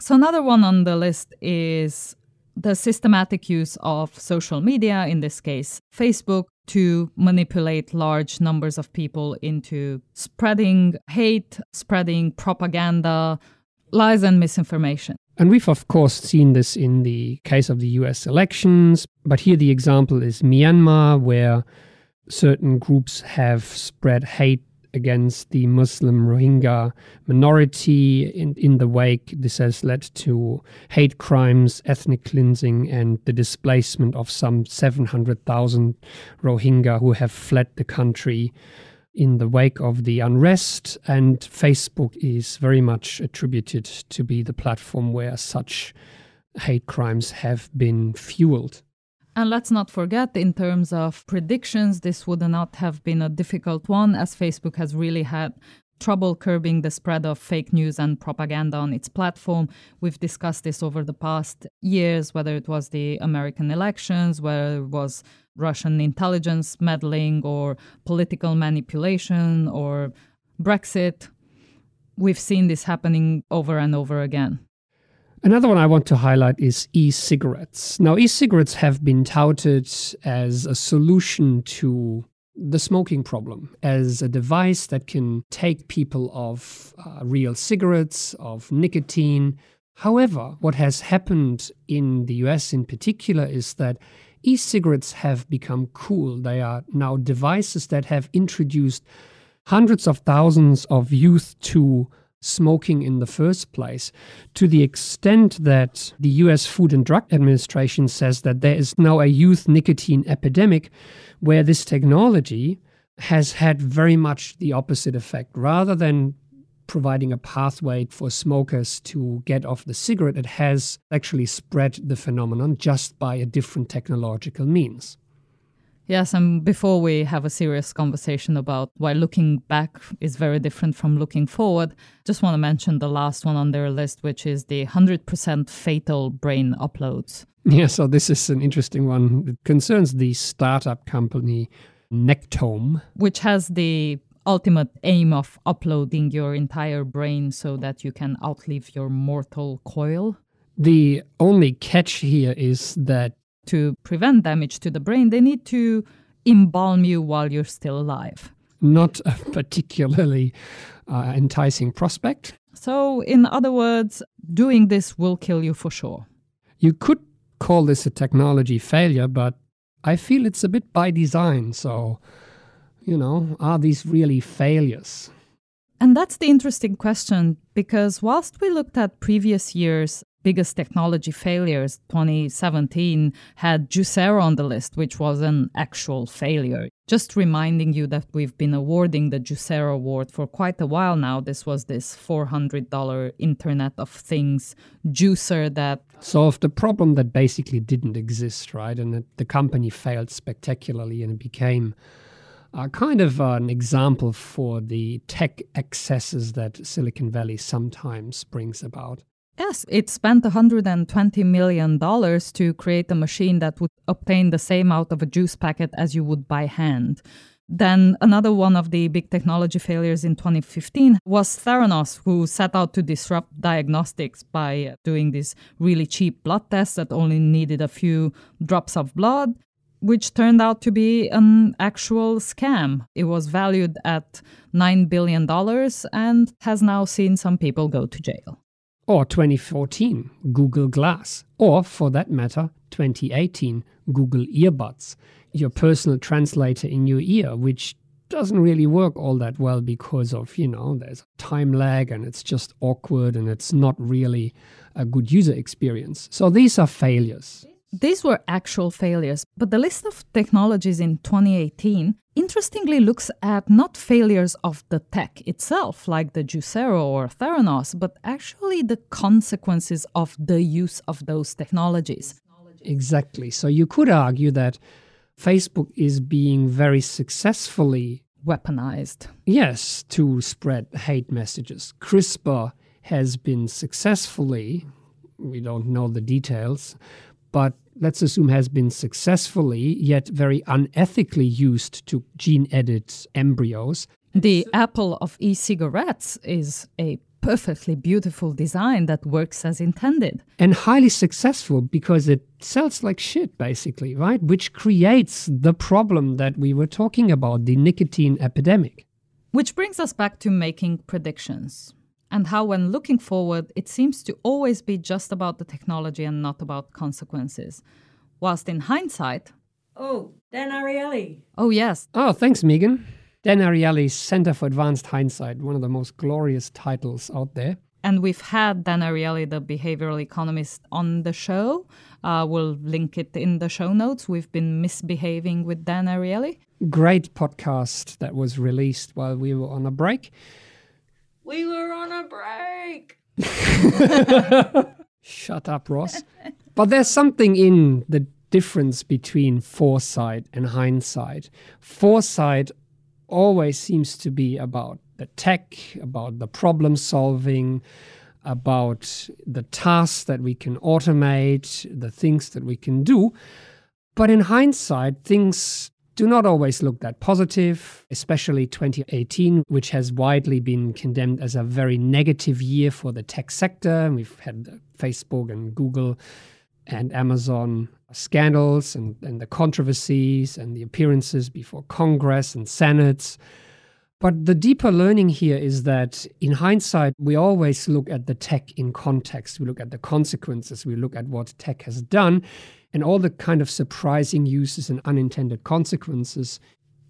So, 0.00 0.14
another 0.14 0.42
one 0.42 0.64
on 0.64 0.84
the 0.84 0.96
list 0.96 1.34
is 1.40 2.16
the 2.56 2.74
systematic 2.74 3.48
use 3.48 3.76
of 3.80 4.18
social 4.18 4.60
media, 4.60 5.06
in 5.06 5.20
this 5.20 5.40
case, 5.40 5.80
Facebook, 5.94 6.44
to 6.66 7.10
manipulate 7.16 7.94
large 7.94 8.40
numbers 8.40 8.78
of 8.78 8.92
people 8.92 9.36
into 9.42 10.00
spreading 10.14 10.94
hate, 11.10 11.60
spreading 11.72 12.32
propaganda, 12.32 13.38
lies, 13.90 14.22
and 14.22 14.38
misinformation. 14.38 15.16
And 15.38 15.48
we've, 15.48 15.68
of 15.68 15.88
course, 15.88 16.14
seen 16.14 16.52
this 16.52 16.76
in 16.76 17.02
the 17.02 17.40
case 17.44 17.70
of 17.70 17.80
the 17.80 17.88
US 17.88 18.26
elections. 18.26 19.06
But 19.24 19.40
here 19.40 19.56
the 19.56 19.70
example 19.70 20.22
is 20.22 20.42
Myanmar, 20.42 21.20
where 21.20 21.64
certain 22.28 22.78
groups 22.78 23.22
have 23.22 23.64
spread 23.64 24.24
hate 24.24 24.62
against 24.94 25.50
the 25.50 25.66
Muslim 25.66 26.26
Rohingya 26.26 26.92
minority. 27.26 28.24
In, 28.24 28.54
in 28.56 28.78
the 28.78 28.88
wake, 28.88 29.34
this 29.36 29.58
has 29.58 29.82
led 29.82 30.02
to 30.16 30.62
hate 30.90 31.18
crimes, 31.18 31.80
ethnic 31.86 32.24
cleansing, 32.24 32.90
and 32.90 33.18
the 33.24 33.32
displacement 33.32 34.14
of 34.14 34.30
some 34.30 34.66
700,000 34.66 35.94
Rohingya 36.42 37.00
who 37.00 37.12
have 37.12 37.32
fled 37.32 37.68
the 37.76 37.84
country 37.84 38.52
in 39.14 39.38
the 39.38 39.48
wake 39.48 39.80
of 39.80 40.04
the 40.04 40.20
unrest, 40.20 40.98
and 41.06 41.40
Facebook 41.40 42.16
is 42.16 42.56
very 42.56 42.80
much 42.80 43.20
attributed 43.20 43.84
to 43.84 44.24
be 44.24 44.42
the 44.42 44.52
platform 44.52 45.12
where 45.12 45.36
such 45.36 45.94
hate 46.60 46.86
crimes 46.86 47.30
have 47.30 47.70
been 47.76 48.12
fueled. 48.14 48.82
And 49.34 49.48
let's 49.48 49.70
not 49.70 49.90
forget, 49.90 50.36
in 50.36 50.52
terms 50.52 50.92
of 50.92 51.26
predictions, 51.26 52.00
this 52.00 52.26
would 52.26 52.40
not 52.40 52.76
have 52.76 53.02
been 53.02 53.22
a 53.22 53.30
difficult 53.30 53.88
one, 53.88 54.14
as 54.14 54.36
Facebook 54.36 54.76
has 54.76 54.94
really 54.94 55.22
had 55.22 55.54
trouble 56.00 56.34
curbing 56.34 56.82
the 56.82 56.90
spread 56.90 57.24
of 57.24 57.38
fake 57.38 57.72
news 57.72 57.98
and 57.98 58.18
propaganda 58.18 58.76
on 58.76 58.92
its 58.92 59.08
platform. 59.08 59.68
We've 60.00 60.18
discussed 60.18 60.64
this 60.64 60.82
over 60.82 61.04
the 61.04 61.12
past 61.12 61.66
years, 61.80 62.34
whether 62.34 62.56
it 62.56 62.68
was 62.68 62.88
the 62.88 63.18
American 63.20 63.70
elections, 63.70 64.40
whether 64.40 64.78
it 64.78 64.88
was 64.88 65.22
Russian 65.56 66.00
intelligence 66.00 66.76
meddling 66.80 67.42
or 67.44 67.76
political 68.04 68.54
manipulation 68.54 69.68
or 69.68 70.12
Brexit. 70.60 71.28
We've 72.16 72.38
seen 72.38 72.68
this 72.68 72.84
happening 72.84 73.44
over 73.50 73.78
and 73.78 73.94
over 73.94 74.22
again. 74.22 74.60
Another 75.44 75.66
one 75.66 75.78
I 75.78 75.86
want 75.86 76.06
to 76.06 76.16
highlight 76.16 76.54
is 76.58 76.86
e 76.92 77.10
cigarettes. 77.10 77.98
Now, 77.98 78.16
e 78.16 78.28
cigarettes 78.28 78.74
have 78.74 79.04
been 79.04 79.24
touted 79.24 79.90
as 80.24 80.66
a 80.66 80.74
solution 80.74 81.62
to 81.62 82.24
the 82.54 82.78
smoking 82.78 83.22
problem, 83.22 83.74
as 83.82 84.22
a 84.22 84.28
device 84.28 84.86
that 84.86 85.06
can 85.06 85.44
take 85.50 85.88
people 85.88 86.30
off 86.32 86.92
uh, 87.04 87.20
real 87.24 87.54
cigarettes, 87.54 88.34
of 88.34 88.70
nicotine. 88.70 89.58
However, 89.94 90.56
what 90.60 90.74
has 90.74 91.00
happened 91.00 91.70
in 91.88 92.26
the 92.26 92.34
US 92.46 92.72
in 92.72 92.84
particular 92.84 93.44
is 93.44 93.74
that 93.74 93.98
e 94.42 94.56
cigarettes 94.56 95.12
have 95.12 95.48
become 95.48 95.86
cool. 95.94 96.38
They 96.38 96.60
are 96.60 96.84
now 96.92 97.16
devices 97.16 97.86
that 97.88 98.06
have 98.06 98.28
introduced 98.32 99.04
hundreds 99.66 100.06
of 100.06 100.18
thousands 100.18 100.84
of 100.86 101.12
youth 101.12 101.54
to 101.60 102.08
smoking 102.42 103.02
in 103.02 103.20
the 103.20 103.26
first 103.26 103.72
place, 103.72 104.12
to 104.54 104.68
the 104.68 104.82
extent 104.82 105.62
that 105.64 106.12
the 106.20 106.28
US 106.28 106.66
Food 106.66 106.92
and 106.92 107.06
Drug 107.06 107.24
Administration 107.32 108.08
says 108.08 108.42
that 108.42 108.60
there 108.60 108.74
is 108.74 108.98
now 108.98 109.20
a 109.20 109.26
youth 109.26 109.68
nicotine 109.68 110.24
epidemic 110.26 110.90
where 111.40 111.62
this 111.62 111.84
technology 111.84 112.78
has 113.18 113.52
had 113.52 113.80
very 113.80 114.16
much 114.16 114.58
the 114.58 114.72
opposite 114.72 115.14
effect. 115.14 115.50
Rather 115.54 115.94
than 115.94 116.34
providing 116.86 117.32
a 117.32 117.38
pathway 117.38 118.06
for 118.10 118.30
smokers 118.30 119.00
to 119.00 119.42
get 119.46 119.64
off 119.64 119.84
the 119.84 119.94
cigarette, 119.94 120.36
it 120.36 120.46
has 120.46 120.98
actually 121.10 121.46
spread 121.46 121.98
the 122.02 122.16
phenomenon 122.16 122.76
just 122.76 123.18
by 123.18 123.36
a 123.36 123.46
different 123.46 123.88
technological 123.88 124.66
means. 124.66 125.16
Yes, 126.06 126.34
and 126.34 126.64
before 126.64 127.00
we 127.00 127.24
have 127.24 127.44
a 127.44 127.50
serious 127.50 127.92
conversation 127.92 128.56
about 128.56 128.90
why 128.96 129.12
looking 129.12 129.58
back 129.68 130.00
is 130.20 130.36
very 130.36 130.58
different 130.58 130.96
from 130.96 131.18
looking 131.18 131.46
forward, 131.46 131.94
just 132.26 132.42
want 132.42 132.54
to 132.54 132.58
mention 132.58 132.98
the 132.98 133.08
last 133.08 133.44
one 133.44 133.56
on 133.56 133.70
their 133.70 133.90
list, 133.90 134.22
which 134.22 134.44
is 134.44 134.64
the 134.64 134.86
100% 134.86 135.70
fatal 135.70 136.30
brain 136.30 136.74
uploads. 136.80 137.46
Yeah, 137.64 137.86
so 137.86 138.08
this 138.08 138.28
is 138.28 138.50
an 138.50 138.60
interesting 138.60 139.06
one. 139.06 139.44
It 139.46 139.64
concerns 139.64 140.14
the 140.14 140.34
startup 140.34 141.06
company 141.06 141.70
Nectome, 142.12 143.00
which 143.14 143.38
has 143.38 143.68
the 143.68 144.18
ultimate 144.46 144.88
aim 145.04 145.32
of 145.32 145.60
uploading 145.64 146.32
your 146.32 146.56
entire 146.56 147.04
brain 147.04 147.52
so 147.52 147.76
that 147.76 148.02
you 148.02 148.10
can 148.10 148.36
outlive 148.44 148.96
your 148.96 149.08
mortal 149.08 149.80
coil. 149.84 150.36
The 150.76 151.22
only 151.38 151.72
catch 151.72 152.14
here 152.14 152.52
is 152.56 152.96
that 152.96 153.34
to 153.66 153.94
prevent 154.02 154.44
damage 154.44 154.80
to 154.80 154.90
the 154.90 155.00
brain, 155.00 155.30
they 155.30 155.40
need 155.40 155.64
to 155.66 156.04
embalm 156.46 157.04
you 157.04 157.22
while 157.22 157.52
you're 157.52 157.64
still 157.64 157.98
alive. 157.98 158.52
Not 158.80 159.20
a 159.24 159.32
particularly 159.52 160.52
uh, 161.08 161.32
enticing 161.36 161.92
prospect. 161.92 162.54
So, 162.74 163.20
in 163.22 163.46
other 163.46 163.70
words, 163.70 164.22
doing 164.52 164.88
this 164.88 165.16
will 165.18 165.36
kill 165.36 165.62
you 165.62 165.74
for 165.74 165.90
sure. 165.90 166.26
You 166.78 166.92
could 166.92 167.20
call 167.60 167.84
this 167.84 168.06
a 168.06 168.10
technology 168.10 168.78
failure, 168.78 169.28
but 169.28 169.54
I 170.02 170.16
feel 170.16 170.46
it's 170.46 170.64
a 170.64 170.68
bit 170.68 170.92
by 170.92 171.12
design. 171.12 171.74
So, 171.74 172.18
you 173.00 173.16
know, 173.16 173.56
are 173.60 173.78
these 173.78 174.04
really 174.04 174.40
failures? 174.40 175.30
And 176.00 176.16
that's 176.16 176.38
the 176.38 176.48
interesting 176.48 176.96
question 176.96 177.58
because 177.74 178.20
whilst 178.20 178.60
we 178.60 178.70
looked 178.70 178.96
at 178.96 179.20
previous 179.20 179.76
years 179.76 180.24
biggest 180.42 180.76
technology 180.76 181.30
failures, 181.30 182.00
2017 182.08 183.32
had 183.56 183.90
Juicero 183.90 184.42
on 184.42 184.56
the 184.56 184.64
list, 184.64 184.96
which 184.96 185.18
was 185.18 185.40
an 185.40 185.70
actual 185.76 186.26
failure. 186.26 186.88
Just 187.06 187.36
reminding 187.36 187.92
you 187.92 188.06
that 188.08 188.26
we've 188.32 188.56
been 188.56 188.74
awarding 188.74 189.30
the 189.30 189.40
Juicero 189.40 189.94
Award 189.94 190.30
for 190.30 190.46
quite 190.46 190.80
a 190.80 190.86
while 190.86 191.16
now. 191.16 191.40
This 191.40 191.66
was 191.66 191.86
this 191.86 192.16
$400 192.16 193.32
Internet 193.38 193.92
of 193.98 194.08
Things 194.08 194.74
juicer 195.06 195.74
that 195.74 196.02
solved 196.20 196.64
a 196.64 196.68
problem 196.68 197.14
that 197.14 197.32
basically 197.32 197.80
didn't 197.80 198.16
exist, 198.16 198.74
right? 198.74 198.98
And 198.98 199.24
the 199.36 199.44
company 199.44 199.90
failed 199.90 200.30
spectacularly 200.30 201.22
and 201.22 201.32
it 201.32 201.38
became 201.38 201.94
uh, 202.74 202.88
kind 202.88 203.20
of 203.20 203.40
an 203.40 203.68
example 203.68 204.32
for 204.32 204.80
the 204.80 205.18
tech 205.26 205.60
excesses 205.74 206.52
that 206.54 206.86
Silicon 206.86 207.30
Valley 207.30 207.56
sometimes 207.56 208.44
brings 208.44 208.82
about. 208.82 209.22
Yes, 209.58 209.84
it 209.88 210.08
spent 210.08 210.44
$120 210.44 211.44
million 211.44 211.98
to 211.98 212.74
create 212.74 213.10
a 213.10 213.14
machine 213.14 213.58
that 213.58 213.80
would 213.80 213.90
obtain 214.08 214.50
the 214.50 214.58
same 214.58 214.90
out 214.90 215.12
of 215.12 215.22
a 215.22 215.26
juice 215.26 215.56
packet 215.56 215.90
as 215.96 216.14
you 216.14 216.24
would 216.24 216.48
by 216.48 216.66
hand. 216.66 217.22
Then 217.68 218.16
another 218.20 218.52
one 218.52 218.76
of 218.76 218.90
the 218.90 219.08
big 219.08 219.30
technology 219.30 219.78
failures 219.78 220.24
in 220.24 220.36
2015 220.36 221.18
was 221.24 221.56
Theranos, 221.58 222.20
who 222.24 222.46
set 222.46 222.74
out 222.74 222.92
to 222.94 223.02
disrupt 223.02 223.60
diagnostics 223.60 224.42
by 224.42 224.86
uh, 224.86 224.96
doing 225.04 225.30
these 225.30 225.54
really 225.78 226.06
cheap 226.06 226.42
blood 226.44 226.70
tests 226.70 226.96
that 226.96 227.12
only 227.12 227.38
needed 227.38 227.80
a 227.80 227.88
few 227.88 228.32
drops 228.64 228.96
of 228.96 229.14
blood. 229.14 229.54
which 230.02 230.34
turned 230.34 230.60
out 230.60 230.82
to 230.82 230.90
be 230.90 231.28
an 231.28 231.76
actual 231.78 232.40
scam. 232.40 233.06
It 233.14 233.24
was 233.24 233.46
valued 233.46 233.96
at 234.04 234.42
$9 234.74 235.08
billion 235.08 235.48
and 236.12 236.52
has 236.62 236.82
now 236.82 237.04
seen 237.04 237.36
some 237.36 237.56
people 237.56 237.86
go 237.86 238.06
to 238.06 238.20
jail. 238.20 238.61
Or 239.12 239.26
2014, 239.26 240.30
Google 240.54 240.88
Glass. 240.88 241.44
Or, 241.58 241.84
for 241.84 242.10
that 242.12 242.30
matter, 242.30 242.70
2018, 242.92 243.84
Google 244.10 244.46
Earbuds, 244.46 245.16
your 245.52 245.68
personal 245.68 246.16
translator 246.16 246.88
in 246.88 247.06
your 247.06 247.20
ear, 247.20 247.54
which 247.54 247.94
doesn't 248.30 248.58
really 248.58 248.86
work 248.86 249.14
all 249.14 249.36
that 249.36 249.58
well 249.58 249.82
because 249.82 250.32
of, 250.32 250.56
you 250.56 250.66
know, 250.66 250.96
there's 250.96 251.20
a 251.20 251.24
time 251.36 251.74
lag 251.74 252.10
and 252.10 252.24
it's 252.24 252.42
just 252.42 252.72
awkward 252.80 253.36
and 253.36 253.50
it's 253.50 253.70
not 253.70 253.94
really 253.98 254.54
a 254.96 255.04
good 255.04 255.30
user 255.30 255.52
experience. 255.52 256.30
So 256.32 256.48
these 256.48 256.78
are 256.78 256.86
failures. 256.86 257.66
These 257.92 258.24
were 258.24 258.40
actual 258.48 258.90
failures, 258.90 259.44
but 259.56 259.70
the 259.70 259.78
list 259.78 260.06
of 260.06 260.24
technologies 260.32 260.98
in 260.98 261.18
2018 261.18 262.14
interestingly 262.34 263.00
looks 263.00 263.30
at 263.42 263.68
not 263.68 263.98
failures 263.98 264.56
of 264.64 264.82
the 264.88 265.00
tech 265.00 265.42
itself, 265.46 266.08
like 266.08 266.32
the 266.32 266.42
Juicero 266.42 267.04
or 267.04 267.28
Theranos, 267.28 267.98
but 267.98 268.16
actually 268.24 268.80
the 268.80 268.96
consequences 268.96 270.06
of 270.14 270.34
the 270.38 270.62
use 270.62 271.00
of 271.06 271.26
those 271.26 271.54
technologies. 271.54 272.40
Exactly. 272.80 273.50
So 273.50 273.68
you 273.68 273.86
could 273.86 274.08
argue 274.08 274.50
that 274.52 274.78
Facebook 275.38 275.90
is 275.94 276.20
being 276.20 276.68
very 276.68 277.02
successfully 277.02 278.24
weaponized. 278.46 279.26
Yes, 279.44 280.02
to 280.04 280.40
spread 280.40 280.86
hate 280.94 281.30
messages. 281.30 281.92
CRISPR 282.00 282.72
has 283.02 283.36
been 283.36 283.68
successfully, 283.68 284.86
we 285.38 285.60
don't 285.60 285.86
know 285.86 286.08
the 286.08 286.20
details, 286.20 286.96
but 287.52 287.74
let's 288.00 288.22
assume 288.22 288.48
has 288.48 288.68
been 288.68 288.90
successfully 288.90 289.96
yet 290.00 290.28
very 290.28 290.62
unethically 290.62 291.48
used 291.48 292.06
to 292.06 292.24
gene 292.36 292.66
edit 292.72 293.26
embryos. 293.34 294.06
The 294.34 294.66
apple 294.72 295.18
of 295.20 295.36
e 295.40 295.54
cigarettes 295.54 296.38
is 296.42 296.88
a 296.98 297.18
perfectly 297.42 297.94
beautiful 297.94 298.52
design 298.52 299.06
that 299.06 299.26
works 299.26 299.64
as 299.64 299.80
intended. 299.80 300.42
And 300.58 300.72
highly 300.72 301.08
successful 301.08 301.82
because 301.82 302.28
it 302.28 302.46
sells 302.60 303.02
like 303.02 303.20
shit, 303.20 303.58
basically, 303.58 304.14
right? 304.14 304.42
Which 304.42 304.72
creates 304.72 305.50
the 305.52 305.74
problem 305.74 306.36
that 306.36 306.56
we 306.56 306.72
were 306.72 306.86
talking 306.86 307.30
about 307.30 307.66
the 307.66 307.76
nicotine 307.76 308.38
epidemic. 308.40 309.06
Which 309.50 309.74
brings 309.74 310.00
us 310.00 310.12
back 310.12 310.38
to 310.40 310.50
making 310.50 310.98
predictions 311.06 311.92
and 312.32 312.46
how, 312.48 312.64
when 312.64 312.90
looking 312.90 313.18
forward, 313.20 313.72
it 313.76 313.88
seems 313.88 314.22
to 314.24 314.36
always 314.42 314.82
be 314.82 314.98
just 314.98 315.30
about 315.32 315.58
the 315.58 315.64
technology 315.64 316.24
and 316.24 316.42
not 316.42 316.60
about 316.62 316.92
consequences. 316.92 317.82
Whilst 318.40 318.68
in 318.68 318.80
hindsight, 318.80 319.52
Oh, 319.96 320.32
Dan 320.50 320.70
Ariely. 320.70 321.42
oh 321.58 321.70
yes, 321.70 322.08
Oh, 322.14 322.32
thanks, 322.32 322.64
Megan. 322.64 323.06
Dan 323.44 323.58
Ariely's 323.58 324.14
Center 324.14 324.54
for 324.54 324.66
Advanced 324.66 325.06
Hindsight, 325.08 325.58
one 325.58 325.74
of 325.76 325.82
the 325.82 325.88
most 325.88 326.16
glorious 326.16 326.70
titles 326.70 327.30
out 327.34 327.54
there. 327.54 327.76
and 328.04 328.20
we've 328.20 328.40
had 328.40 328.82
Dan 328.82 329.00
Ariely, 329.00 329.44
the 329.48 329.60
behavioral 329.60 330.20
economist, 330.20 330.80
on 330.90 331.22
the 331.22 331.32
show. 331.32 331.86
Uh, 332.24 332.44
we'll 332.48 332.76
link 332.82 333.16
it 333.16 333.36
in 333.36 333.58
the 333.60 333.68
show 333.68 333.92
notes. 333.92 334.28
We've 334.28 334.50
been 334.50 334.80
misbehaving 334.80 335.62
with 335.68 335.84
Dan 335.84 336.06
Ariely. 336.06 336.58
Great 336.90 337.32
podcast 337.34 338.18
that 338.18 338.34
was 338.34 338.58
released 338.58 339.08
while 339.14 339.36
we 339.36 339.54
were 339.54 339.68
on 339.68 339.86
a 339.86 339.92
break. 339.92 340.32
We 341.44 341.66
were 341.66 341.92
on 341.92 342.12
a 342.12 342.24
break. 342.28 343.18
Shut 345.22 345.68
up, 345.68 345.88
Ross. 345.88 346.22
but 346.74 346.88
there's 346.88 347.08
something 347.08 347.56
in 347.56 348.04
the 348.08 348.26
difference 348.50 349.02
between 349.02 349.60
foresight 349.60 350.46
and 350.52 350.66
hindsight. 350.66 351.50
Foresight 351.80 352.70
always 353.28 353.78
seems 353.78 354.18
to 354.18 354.30
be 354.30 354.58
about 354.58 354.98
the 355.16 355.26
tech, 355.26 355.76
about 356.00 356.38
the 356.38 356.48
problem 356.48 356.96
solving, 356.96 357.82
about 358.44 359.28
the 359.46 359.62
tasks 359.62 360.24
that 360.24 360.40
we 360.40 360.54
can 360.54 360.76
automate, 360.78 361.86
the 361.88 362.10
things 362.10 362.50
that 362.50 362.64
we 362.64 362.76
can 362.76 363.04
do. 363.04 363.32
But 364.14 364.30
in 364.30 364.40
hindsight, 364.40 365.22
things 365.24 365.91
do 366.14 366.26
not 366.26 366.44
always 366.44 366.82
look 366.82 367.00
that 367.00 367.20
positive, 367.20 368.04
especially 368.10 368.66
2018, 368.66 369.64
which 369.68 369.90
has 369.90 370.12
widely 370.12 370.60
been 370.60 370.92
condemned 370.92 371.40
as 371.40 371.54
a 371.54 371.62
very 371.62 371.96
negative 371.96 372.60
year 372.60 372.90
for 372.90 373.12
the 373.12 373.22
tech 373.22 373.50
sector. 373.50 374.10
We've 374.12 374.38
had 374.40 374.80
Facebook 374.98 375.50
and 375.50 375.74
Google 375.74 376.18
and 376.86 377.12
Amazon 377.14 377.88
scandals 378.12 378.94
and, 378.94 379.16
and 379.22 379.40
the 379.40 379.46
controversies 379.46 380.58
and 380.58 380.76
the 380.76 380.82
appearances 380.82 381.48
before 381.48 381.84
Congress 381.84 382.54
and 382.54 382.66
Senates. 382.68 383.38
But 384.22 384.46
the 384.46 384.54
deeper 384.54 384.92
learning 384.92 385.30
here 385.30 385.56
is 385.56 385.82
that 385.82 386.28
in 386.40 386.52
hindsight, 386.52 387.14
we 387.18 387.34
always 387.34 387.88
look 387.88 388.08
at 388.08 388.28
the 388.28 388.36
tech 388.36 388.70
in 388.78 388.92
context. 388.92 389.58
We 389.58 389.66
look 389.66 389.80
at 389.80 389.90
the 389.90 389.98
consequences. 389.98 390.86
We 390.86 390.94
look 390.94 391.16
at 391.16 391.26
what 391.26 391.52
tech 391.58 391.82
has 391.82 392.00
done 392.02 392.44
and 392.94 393.02
all 393.02 393.18
the 393.18 393.30
kind 393.30 393.60
of 393.60 393.68
surprising 393.68 394.46
uses 394.46 394.88
and 394.88 395.00
unintended 395.06 395.64
consequences. 395.64 396.60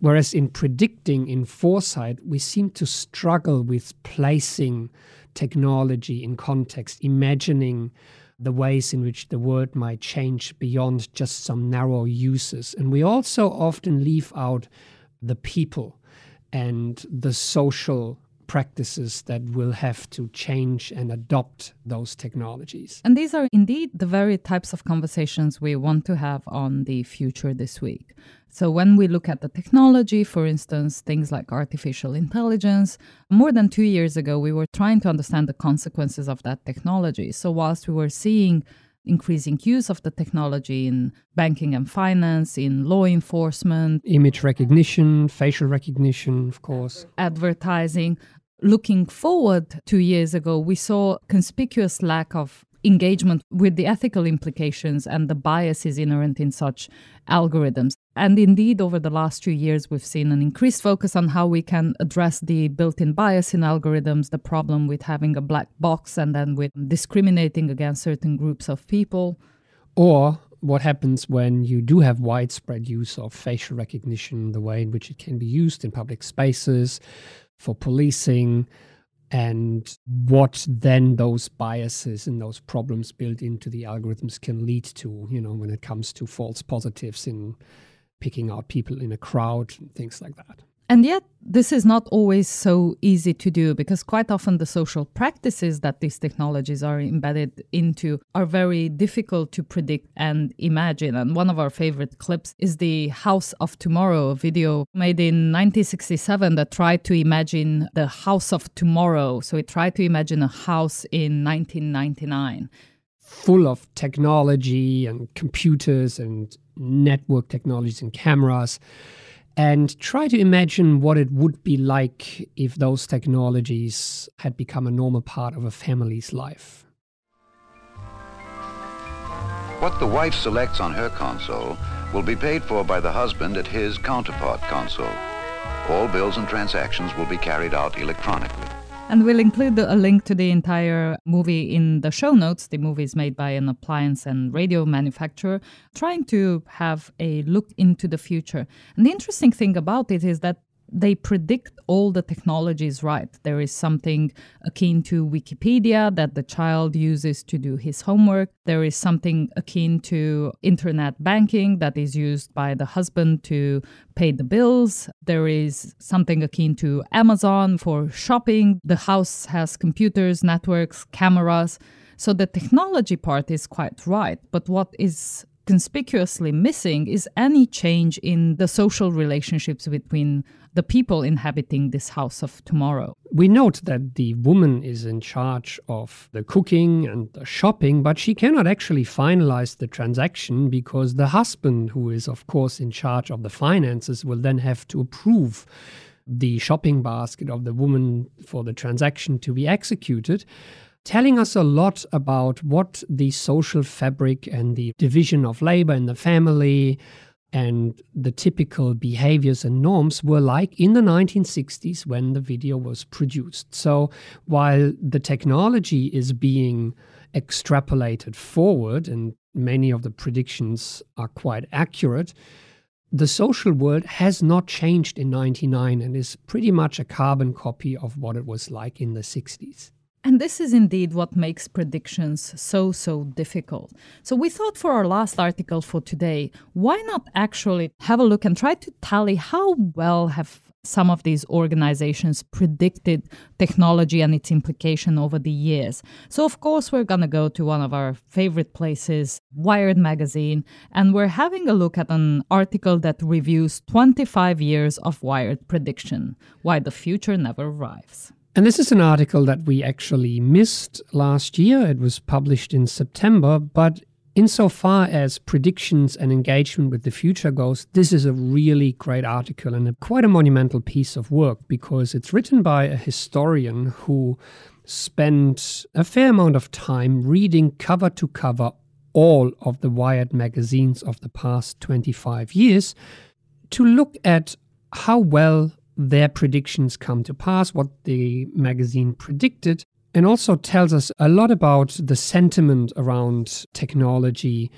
Whereas 0.01 0.33
in 0.33 0.48
predicting, 0.48 1.29
in 1.29 1.44
foresight, 1.44 2.18
we 2.25 2.38
seem 2.38 2.70
to 2.70 2.87
struggle 2.87 3.62
with 3.62 3.92
placing 4.05 4.88
technology 5.35 6.25
in 6.25 6.35
context, 6.35 7.05
imagining 7.05 7.90
the 8.38 8.53
ways 8.53 8.94
in 8.94 9.03
which 9.03 9.29
the 9.29 9.38
world 9.38 9.75
might 9.75 10.01
change 10.01 10.59
beyond 10.59 11.12
just 11.12 11.44
some 11.44 11.68
narrow 11.68 12.07
uses. 12.07 12.75
And 12.79 12.90
we 12.90 13.03
also 13.03 13.51
often 13.51 14.03
leave 14.03 14.33
out 14.35 14.66
the 15.20 15.37
people 15.37 15.98
and 16.53 17.05
the 17.11 17.33
social 17.33 18.19
practices 18.47 19.23
that 19.23 19.43
will 19.43 19.73
have 19.73 20.11
to 20.11 20.29
change 20.29 20.93
and 20.93 21.11
adopt 21.11 21.73
those 21.87 22.15
technologies. 22.15 23.01
And 23.03 23.17
these 23.17 23.33
are 23.33 23.49
indeed 23.51 23.91
the 23.95 24.05
very 24.05 24.37
types 24.37 24.75
of 24.75 24.85
conversations 24.85 25.61
we 25.61 25.75
want 25.75 26.05
to 26.05 26.17
have 26.17 26.43
on 26.47 26.85
the 26.85 27.03
future 27.03 27.55
this 27.55 27.81
week. 27.81 28.12
So, 28.51 28.71
when 28.71 28.97
we 28.97 29.09
look 29.09 29.31
at 29.31 29.41
the 29.41 29.49
technology, 29.49 30.23
for 30.25 30.45
instance, 30.45 31.01
things 31.01 31.33
like 31.33 31.51
artificial 31.51 32.12
intelligence, 32.12 32.99
more 33.31 33.51
than 33.51 33.71
two 33.71 33.85
years 33.85 34.19
ago, 34.19 34.38
we 34.38 34.53
were 34.53 34.67
trying 34.75 35.01
to 35.01 35.09
understand 35.09 35.49
the 35.49 35.55
consequences 35.55 36.29
of 36.29 36.43
that 36.43 36.62
technology. 36.67 37.33
So, 37.33 37.51
whilst 37.51 37.88
we 37.88 37.95
were 37.95 38.11
seeing 38.11 38.65
increasing 39.05 39.59
use 39.62 39.91
of 39.91 40.03
the 40.03 40.11
technology 40.11 40.87
in 40.87 41.12
banking 41.35 41.75
and 41.75 41.91
finance, 41.91 42.57
in 42.59 42.85
law 42.85 43.05
enforcement, 43.05 44.03
Image 44.05 44.43
recognition, 44.43 45.29
facial 45.29 45.67
recognition, 45.67 46.49
of 46.49 46.62
course. 46.62 47.07
advertising. 47.19 48.19
Looking 48.62 49.07
forward 49.07 49.81
two 49.87 49.99
years 49.99 50.35
ago, 50.35 50.59
we 50.59 50.77
saw 50.77 51.19
conspicuous 51.29 52.01
lack 52.01 52.35
of 52.35 52.65
engagement 52.85 53.42
with 53.51 53.77
the 53.77 53.87
ethical 53.87 54.27
implications 54.27 55.07
and 55.07 55.29
the 55.29 55.35
biases 55.35 55.99
inherent 55.99 56.40
in 56.40 56.51
such 56.51 56.88
algorithms. 57.29 57.95
And 58.16 58.38
indeed, 58.38 58.81
over 58.81 58.99
the 58.99 59.11
last 59.11 59.45
few 59.45 59.53
years, 59.53 59.90
we've 59.90 60.05
seen 60.05 60.33
an 60.33 60.42
increased 60.42 60.83
focus 60.83 61.16
on 61.16 61.29
how 61.29 61.47
we 61.47 61.62
can 61.62 61.95
address 62.01 62.40
the 62.40 62.68
built 62.68 63.01
in 63.01 63.12
bias 63.12 63.55
in 63.55 63.61
algorithms, 63.61 64.31
the 64.31 64.38
problem 64.38 64.87
with 64.87 65.03
having 65.03 65.37
a 65.37 65.40
black 65.40 65.68
box, 65.81 66.18
and 66.18 66.35
then 66.35 66.55
with 66.55 66.73
discriminating 66.88 67.71
against 67.71 68.03
certain 68.03 68.37
groups 68.37 68.68
of 68.68 68.87
people. 68.87 69.38
Or 69.97 70.38
what 70.61 70.83
happens 70.83 71.29
when 71.29 71.64
you 71.64 71.81
do 71.81 72.01
have 72.01 72.21
widespread 72.21 72.88
use 72.88 73.18
of 73.18 73.33
facial 73.33 73.77
recognition, 73.77 74.53
the 74.53 74.61
way 74.61 74.83
in 74.83 74.90
which 74.90 75.11
it 75.11 75.18
can 75.18 75.38
be 75.38 75.47
used 75.47 75.85
in 75.85 75.90
public 75.90 76.23
spaces 76.23 77.01
for 77.59 77.75
policing, 77.75 78.68
and 79.33 79.99
what 80.27 80.64
then 80.68 81.16
those 81.16 81.49
biases 81.49 82.27
and 82.27 82.40
those 82.40 82.61
problems 82.61 83.12
built 83.12 83.40
into 83.40 83.71
the 83.71 83.85
algorithms 83.85 84.38
can 84.38 84.66
lead 84.66 84.85
to, 84.85 85.27
you 85.31 85.40
know, 85.40 85.55
when 85.55 85.71
it 85.71 85.81
comes 85.81 86.12
to 86.12 86.27
false 86.27 86.61
positives 86.61 87.27
in 87.27 87.57
picking 88.21 88.51
out 88.51 88.68
people 88.68 89.01
in 89.01 89.11
a 89.11 89.16
crowd 89.16 89.73
and 89.81 89.95
things 89.95 90.21
like 90.21 90.37
that. 90.37 90.61
And 90.88 91.05
yet, 91.05 91.23
this 91.45 91.73
is 91.73 91.85
not 91.85 92.07
always 92.12 92.49
so 92.49 92.97
easy 93.03 93.35
to 93.35 93.51
do 93.51 93.75
because 93.75 94.03
quite 94.03 94.31
often 94.31 94.59
the 94.59 94.66
social 94.66 95.05
practices 95.05 95.81
that 95.81 96.01
these 96.01 96.18
technologies 96.18 96.83
are 96.83 97.01
embedded 97.01 97.64
into 97.73 98.21
are 98.35 98.47
very 98.47 98.88
difficult 98.88 99.51
to 99.53 99.62
predict 99.62 100.09
and 100.16 100.55
imagine. 100.59 101.16
And 101.16 101.35
one 101.35 101.51
of 101.51 101.59
our 101.59 101.71
favorite 101.71 102.18
clips 102.18 102.55
is 102.59 102.77
the 102.77 103.09
House 103.09 103.55
of 103.55 103.79
Tomorrow 103.79 104.35
video 104.35 104.87
made 104.95 105.18
in 105.18 105.51
1967 105.51 106.55
that 106.55 106.71
tried 106.71 107.05
to 107.05 107.14
imagine 107.14 107.88
the 107.95 108.07
House 108.07 108.53
of 108.53 108.73
Tomorrow. 108.75 109.40
So 109.40 109.57
it 109.57 109.68
tried 109.68 109.97
to 109.97 110.05
imagine 110.05 110.42
a 110.42 110.49
house 110.49 111.05
in 111.11 111.42
1999 111.42 112.71
full 113.21 113.66
of 113.66 113.92
technology 113.95 115.07
and 115.07 115.33
computers 115.35 116.18
and 116.18 116.57
network 116.77 117.49
technologies 117.49 118.03
and 118.03 118.12
cameras 118.12 118.79
and 119.57 119.99
try 119.99 120.29
to 120.29 120.38
imagine 120.38 121.01
what 121.01 121.19
it 121.19 121.31
would 121.31 121.62
be 121.62 121.77
like 121.77 122.49
if 122.57 122.77
those 122.77 123.07
technologies 123.07 124.29
had 124.38 124.57
become 124.57 124.87
a 124.87 124.91
normal 124.91 125.21
part 125.21 125.55
of 125.55 125.65
a 125.65 125.71
family's 125.71 126.33
life. 126.33 126.87
What 129.81 129.99
the 129.99 130.07
wife 130.07 130.35
selects 130.35 130.81
on 130.81 130.93
her 130.93 131.09
console 131.09 131.77
will 132.15 132.23
be 132.23 132.37
paid 132.37 132.62
for 132.62 132.85
by 132.85 133.01
the 133.01 133.11
husband 133.11 133.57
at 133.57 133.67
his 133.67 133.99
counterpart 133.99 134.61
console. 134.62 135.12
All 135.88 136.07
bills 136.07 136.37
and 136.37 136.49
transactions 136.49 137.15
will 137.17 137.27
be 137.27 137.37
carried 137.37 137.75
out 137.75 137.99
electronically. 137.99 138.82
And 139.12 139.27
we'll 139.27 139.40
include 139.40 139.79
a 139.79 139.94
link 139.94 140.25
to 140.25 140.35
the 140.35 140.51
entire 140.51 141.18
movie 141.27 141.75
in 141.75 142.01
the 142.01 142.11
show 142.11 142.31
notes. 142.31 142.68
The 142.68 142.79
movie 142.79 143.03
is 143.03 143.14
made 143.14 143.37
by 143.37 143.51
an 143.51 143.68
appliance 143.68 144.25
and 144.25 144.55
radio 144.55 144.87
manufacturer 144.87 145.61
trying 145.94 146.25
to 146.25 146.62
have 146.66 147.12
a 147.20 147.42
look 147.42 147.72
into 147.77 148.09
the 148.09 148.16
future. 148.16 148.66
And 148.96 149.05
the 149.05 149.11
interesting 149.11 149.53
thing 149.53 149.77
about 149.77 150.11
it 150.11 150.25
is 150.25 150.40
that 150.40 150.62
they 150.92 151.14
predict 151.14 151.72
all 151.87 152.12
the 152.12 152.22
technologies 152.22 153.02
right. 153.02 153.28
There 153.42 153.61
is 153.61 153.72
something 153.72 154.33
akin 154.64 155.02
to 155.05 155.26
Wikipedia 155.26 156.14
that 156.14 156.35
the 156.35 156.42
child 156.42 156.94
uses 156.94 157.42
to 157.44 157.59
do 157.59 157.76
his 157.76 158.02
homework. 158.02 158.50
There 158.66 158.85
is 158.85 158.94
something 158.94 159.48
akin 159.57 160.00
to 160.00 160.52
internet 160.62 161.22
banking 161.22 161.78
that 161.78 161.96
is 161.96 162.14
used 162.14 162.52
by 162.55 162.74
the 162.74 162.85
husband 162.85 163.42
to 163.44 163.83
pay 164.14 164.33
the 164.33 164.44
bills. 164.44 165.09
There 165.24 165.48
is 165.48 165.94
something 165.98 166.42
akin 166.42 166.76
to 166.76 167.02
Amazon 167.12 167.78
for 167.78 168.11
shopping. 168.11 168.81
The 168.85 168.96
house 168.96 169.46
has 169.46 169.76
computers, 169.76 170.44
networks, 170.44 171.05
cameras. 171.12 171.78
So 172.16 172.33
the 172.33 172.46
technology 172.46 173.16
part 173.16 173.50
is 173.50 173.66
quite 173.66 174.07
right. 174.07 174.38
But 174.50 174.68
what 174.68 174.94
is 174.98 175.46
conspicuously 175.66 176.53
missing 176.53 177.07
is 177.07 177.29
any 177.37 177.66
change 177.66 178.18
in 178.18 178.57
the 178.57 178.68
social 178.68 179.12
relationships 179.12 179.87
between 179.87 180.44
the 180.75 180.83
people 180.83 181.22
inhabiting 181.22 181.90
this 181.90 182.11
house 182.11 182.42
of 182.42 182.64
tomorrow. 182.64 183.16
We 183.31 183.48
note 183.48 183.81
that 183.85 184.14
the 184.14 184.35
woman 184.35 184.83
is 184.83 185.05
in 185.05 185.20
charge 185.20 185.79
of 185.88 186.29
the 186.33 186.42
cooking 186.42 187.07
and 187.07 187.29
the 187.35 187.44
shopping, 187.44 188.03
but 188.03 188.18
she 188.18 188.35
cannot 188.35 188.66
actually 188.66 189.05
finalize 189.05 189.77
the 189.77 189.87
transaction 189.87 190.70
because 190.70 191.14
the 191.14 191.29
husband, 191.29 191.90
who 191.90 192.11
is, 192.11 192.27
of 192.27 192.46
course, 192.46 192.81
in 192.81 192.90
charge 192.90 193.31
of 193.31 193.42
the 193.42 193.51
finances, 193.51 194.25
will 194.25 194.38
then 194.38 194.59
have 194.59 194.87
to 194.88 195.01
approve 195.01 195.66
the 196.27 196.59
shopping 196.59 197.03
basket 197.03 197.51
of 197.51 197.64
the 197.64 197.75
woman 197.75 198.31
for 198.46 198.64
the 198.64 198.72
transaction 198.72 199.38
to 199.40 199.53
be 199.53 199.66
executed 199.66 200.44
telling 201.05 201.38
us 201.38 201.57
a 201.57 201.62
lot 201.62 202.05
about 202.12 202.62
what 202.62 203.03
the 203.09 203.31
social 203.31 203.83
fabric 203.83 204.47
and 204.47 204.77
the 204.77 204.93
division 204.99 205.45
of 205.45 205.62
labor 205.62 205.95
in 205.95 206.07
the 206.07 206.15
family 206.15 206.99
and 207.53 208.01
the 208.15 208.33
typical 208.33 208.95
behaviors 208.95 209.65
and 209.65 209.83
norms 209.83 210.25
were 210.25 210.41
like 210.41 210.79
in 210.81 210.95
the 210.95 211.01
1960s 211.01 212.07
when 212.07 212.33
the 212.33 212.41
video 212.41 212.79
was 212.79 213.05
produced. 213.05 213.75
So 213.75 214.11
while 214.47 214.93
the 215.01 215.21
technology 215.21 216.07
is 216.07 216.33
being 216.33 216.95
extrapolated 217.35 218.35
forward, 218.35 219.09
and 219.09 219.35
many 219.55 219.91
of 219.91 220.03
the 220.03 220.11
predictions 220.11 221.03
are 221.17 221.29
quite 221.29 221.67
accurate, 221.73 222.33
the 223.11 223.27
social 223.27 223.73
world 223.73 224.07
has 224.07 224.43
not 224.43 224.67
changed 224.67 225.19
in 225.19 225.29
99 225.29 226.01
and 226.01 226.17
is 226.17 226.37
pretty 226.47 226.71
much 226.71 226.99
a 226.99 227.05
carbon 227.05 227.53
copy 227.53 227.95
of 227.95 228.17
what 228.17 228.37
it 228.37 228.47
was 228.47 228.71
like 228.71 229.01
in 229.01 229.12
the 229.12 229.21
60s. 229.21 229.91
And 230.24 230.40
this 230.40 230.61
is 230.61 230.72
indeed 230.72 231.14
what 231.14 231.35
makes 231.35 231.66
predictions 231.66 232.54
so, 232.61 232.92
so 232.92 233.24
difficult. 233.24 233.92
So, 234.22 234.37
we 234.37 234.50
thought 234.50 234.78
for 234.78 234.92
our 234.92 235.06
last 235.06 235.40
article 235.40 235.82
for 235.82 236.00
today, 236.00 236.52
why 236.74 236.96
not 237.06 237.26
actually 237.35 237.90
have 238.00 238.20
a 238.20 238.24
look 238.24 238.44
and 238.44 238.56
try 238.56 238.74
to 238.74 238.92
tally 239.00 239.35
how 239.35 239.74
well 239.96 240.28
have 240.28 240.61
some 240.85 241.11
of 241.11 241.22
these 241.22 241.44
organizations 241.46 242.42
predicted 242.42 243.28
technology 243.58 244.20
and 244.20 244.35
its 244.35 244.50
implication 244.50 245.18
over 245.18 245.38
the 245.38 245.50
years. 245.50 246.02
So, 246.28 246.44
of 246.44 246.61
course, 246.61 246.90
we're 246.90 247.04
going 247.04 247.20
to 247.20 247.28
go 247.28 247.48
to 247.50 247.64
one 247.64 247.80
of 247.82 247.94
our 247.94 248.14
favorite 248.14 248.74
places, 248.74 249.40
Wired 249.54 249.96
Magazine, 249.96 250.64
and 250.92 251.14
we're 251.14 251.28
having 251.28 251.68
a 251.68 251.72
look 251.72 251.98
at 251.98 252.11
an 252.11 252.42
article 252.50 252.98
that 253.00 253.20
reviews 253.22 253.80
25 253.88 254.61
years 254.61 254.98
of 254.98 255.22
Wired 255.22 255.68
prediction 255.68 256.37
why 256.62 256.78
the 256.80 256.90
future 256.90 257.37
never 257.37 257.64
arrives. 257.64 258.32
And 258.55 258.67
this 258.67 258.79
is 258.79 258.93
an 258.93 259.01
article 259.01 259.47
that 259.47 259.62
we 259.62 259.83
actually 259.83 260.38
missed 260.38 261.01
last 261.12 261.59
year. 261.59 261.87
It 261.87 261.99
was 261.99 262.19
published 262.19 262.75
in 262.75 262.87
September, 262.87 263.59
but 263.59 264.01
insofar 264.35 265.07
as 265.07 265.38
predictions 265.38 266.17
and 266.17 266.31
engagement 266.31 266.91
with 266.91 267.03
the 267.03 267.11
future 267.11 267.51
goes, 267.51 267.87
this 267.95 268.12
is 268.12 268.27
a 268.27 268.33
really 268.33 268.93
great 268.93 269.25
article 269.25 269.75
and 269.75 269.88
a, 269.88 269.95
quite 269.95 270.27
a 270.27 270.29
monumental 270.29 270.81
piece 270.83 271.17
of 271.17 271.31
work 271.31 271.61
because 271.67 272.15
it's 272.15 272.35
written 272.35 272.62
by 272.62 272.85
a 272.85 272.97
historian 272.97 273.87
who 273.87 274.38
spent 274.85 275.87
a 275.95 276.05
fair 276.05 276.29
amount 276.29 276.55
of 276.55 276.71
time 276.71 277.23
reading 277.23 277.71
cover 277.79 278.11
to 278.11 278.29
cover 278.29 278.73
all 279.15 279.51
of 279.62 279.81
the 279.81 279.91
Wired 279.91 280.35
magazines 280.35 281.03
of 281.03 281.19
the 281.23 281.29
past 281.31 281.81
25 281.81 282.53
years 282.53 282.95
to 283.71 283.83
look 283.83 284.15
at 284.25 284.57
how 284.93 285.19
well 285.19 285.73
their 286.11 286.29
predictions 286.29 286.97
come 286.97 287.23
to 287.25 287.35
pass, 287.35 287.75
what 287.75 287.88
the 288.05 288.47
magazine 288.55 289.15
predicted, 289.15 289.85
and 290.15 290.27
also 290.27 290.57
tells 290.57 290.93
us 290.93 291.11
a 291.19 291.29
lot 291.29 291.51
about 291.51 291.99
the 292.03 292.17
sentiment 292.17 292.93
around 292.97 293.65
technology 293.73 294.71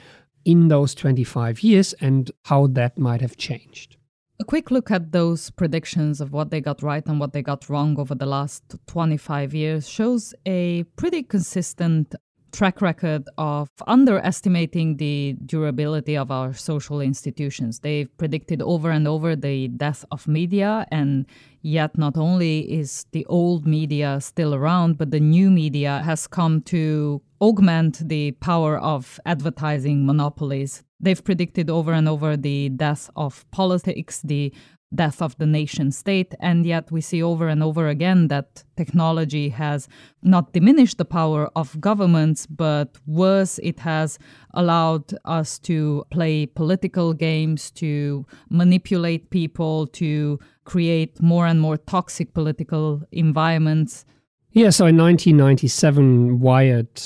in 0.44 0.68
those 0.68 0.94
25 0.94 1.62
years 1.62 1.92
and 1.94 2.30
how 2.44 2.66
that 2.68 2.98
might 2.98 3.20
have 3.20 3.36
changed. 3.36 3.96
A 4.40 4.44
quick 4.44 4.70
look 4.70 4.90
at 4.90 5.12
those 5.12 5.50
predictions 5.50 6.20
of 6.20 6.32
what 6.32 6.50
they 6.50 6.60
got 6.60 6.82
right 6.82 7.06
and 7.06 7.20
what 7.20 7.32
they 7.32 7.42
got 7.42 7.68
wrong 7.70 7.98
over 7.98 8.14
the 8.14 8.26
last 8.26 8.74
25 8.88 9.54
years 9.54 9.88
shows 9.88 10.34
a 10.44 10.82
pretty 10.96 11.22
consistent 11.22 12.14
track 12.54 12.80
record 12.80 13.28
of 13.36 13.68
underestimating 13.86 14.96
the 14.96 15.36
durability 15.44 16.16
of 16.16 16.30
our 16.30 16.54
social 16.54 17.00
institutions. 17.00 17.80
They've 17.80 18.08
predicted 18.16 18.62
over 18.62 18.90
and 18.90 19.08
over 19.08 19.34
the 19.34 19.68
death 19.68 20.04
of 20.12 20.28
media, 20.28 20.86
and 20.92 21.26
yet 21.62 21.98
not 21.98 22.16
only 22.16 22.60
is 22.72 23.06
the 23.10 23.26
old 23.26 23.66
media 23.66 24.20
still 24.20 24.54
around, 24.54 24.98
but 24.98 25.10
the 25.10 25.20
new 25.20 25.50
media 25.50 26.00
has 26.04 26.28
come 26.28 26.62
to 26.62 27.20
augment 27.40 28.08
the 28.08 28.30
power 28.32 28.78
of 28.78 29.18
advertising 29.26 30.06
monopolies. 30.06 30.84
They've 31.00 31.22
predicted 31.22 31.68
over 31.68 31.92
and 31.92 32.08
over 32.08 32.36
the 32.36 32.68
death 32.68 33.10
of 33.16 33.44
politics, 33.50 34.22
the 34.22 34.52
death 34.94 35.20
of 35.20 35.36
the 35.38 35.46
nation 35.46 35.90
state. 35.90 36.34
And 36.40 36.64
yet 36.66 36.90
we 36.90 37.00
see 37.00 37.22
over 37.22 37.48
and 37.48 37.62
over 37.62 37.88
again 37.88 38.28
that 38.28 38.64
technology 38.76 39.48
has 39.50 39.88
not 40.22 40.52
diminished 40.52 40.98
the 40.98 41.04
power 41.04 41.50
of 41.56 41.80
governments, 41.80 42.46
but 42.46 42.98
worse, 43.06 43.58
it 43.62 43.80
has 43.80 44.18
allowed 44.54 45.14
us 45.24 45.58
to 45.60 46.04
play 46.10 46.46
political 46.46 47.12
games, 47.12 47.70
to 47.72 48.24
manipulate 48.50 49.30
people, 49.30 49.86
to 49.88 50.38
create 50.64 51.20
more 51.20 51.46
and 51.46 51.60
more 51.60 51.76
toxic 51.76 52.34
political 52.34 53.02
environments. 53.12 54.04
Yeah, 54.52 54.70
so 54.70 54.86
in 54.86 54.96
1997, 54.96 56.38
Wired 56.38 57.00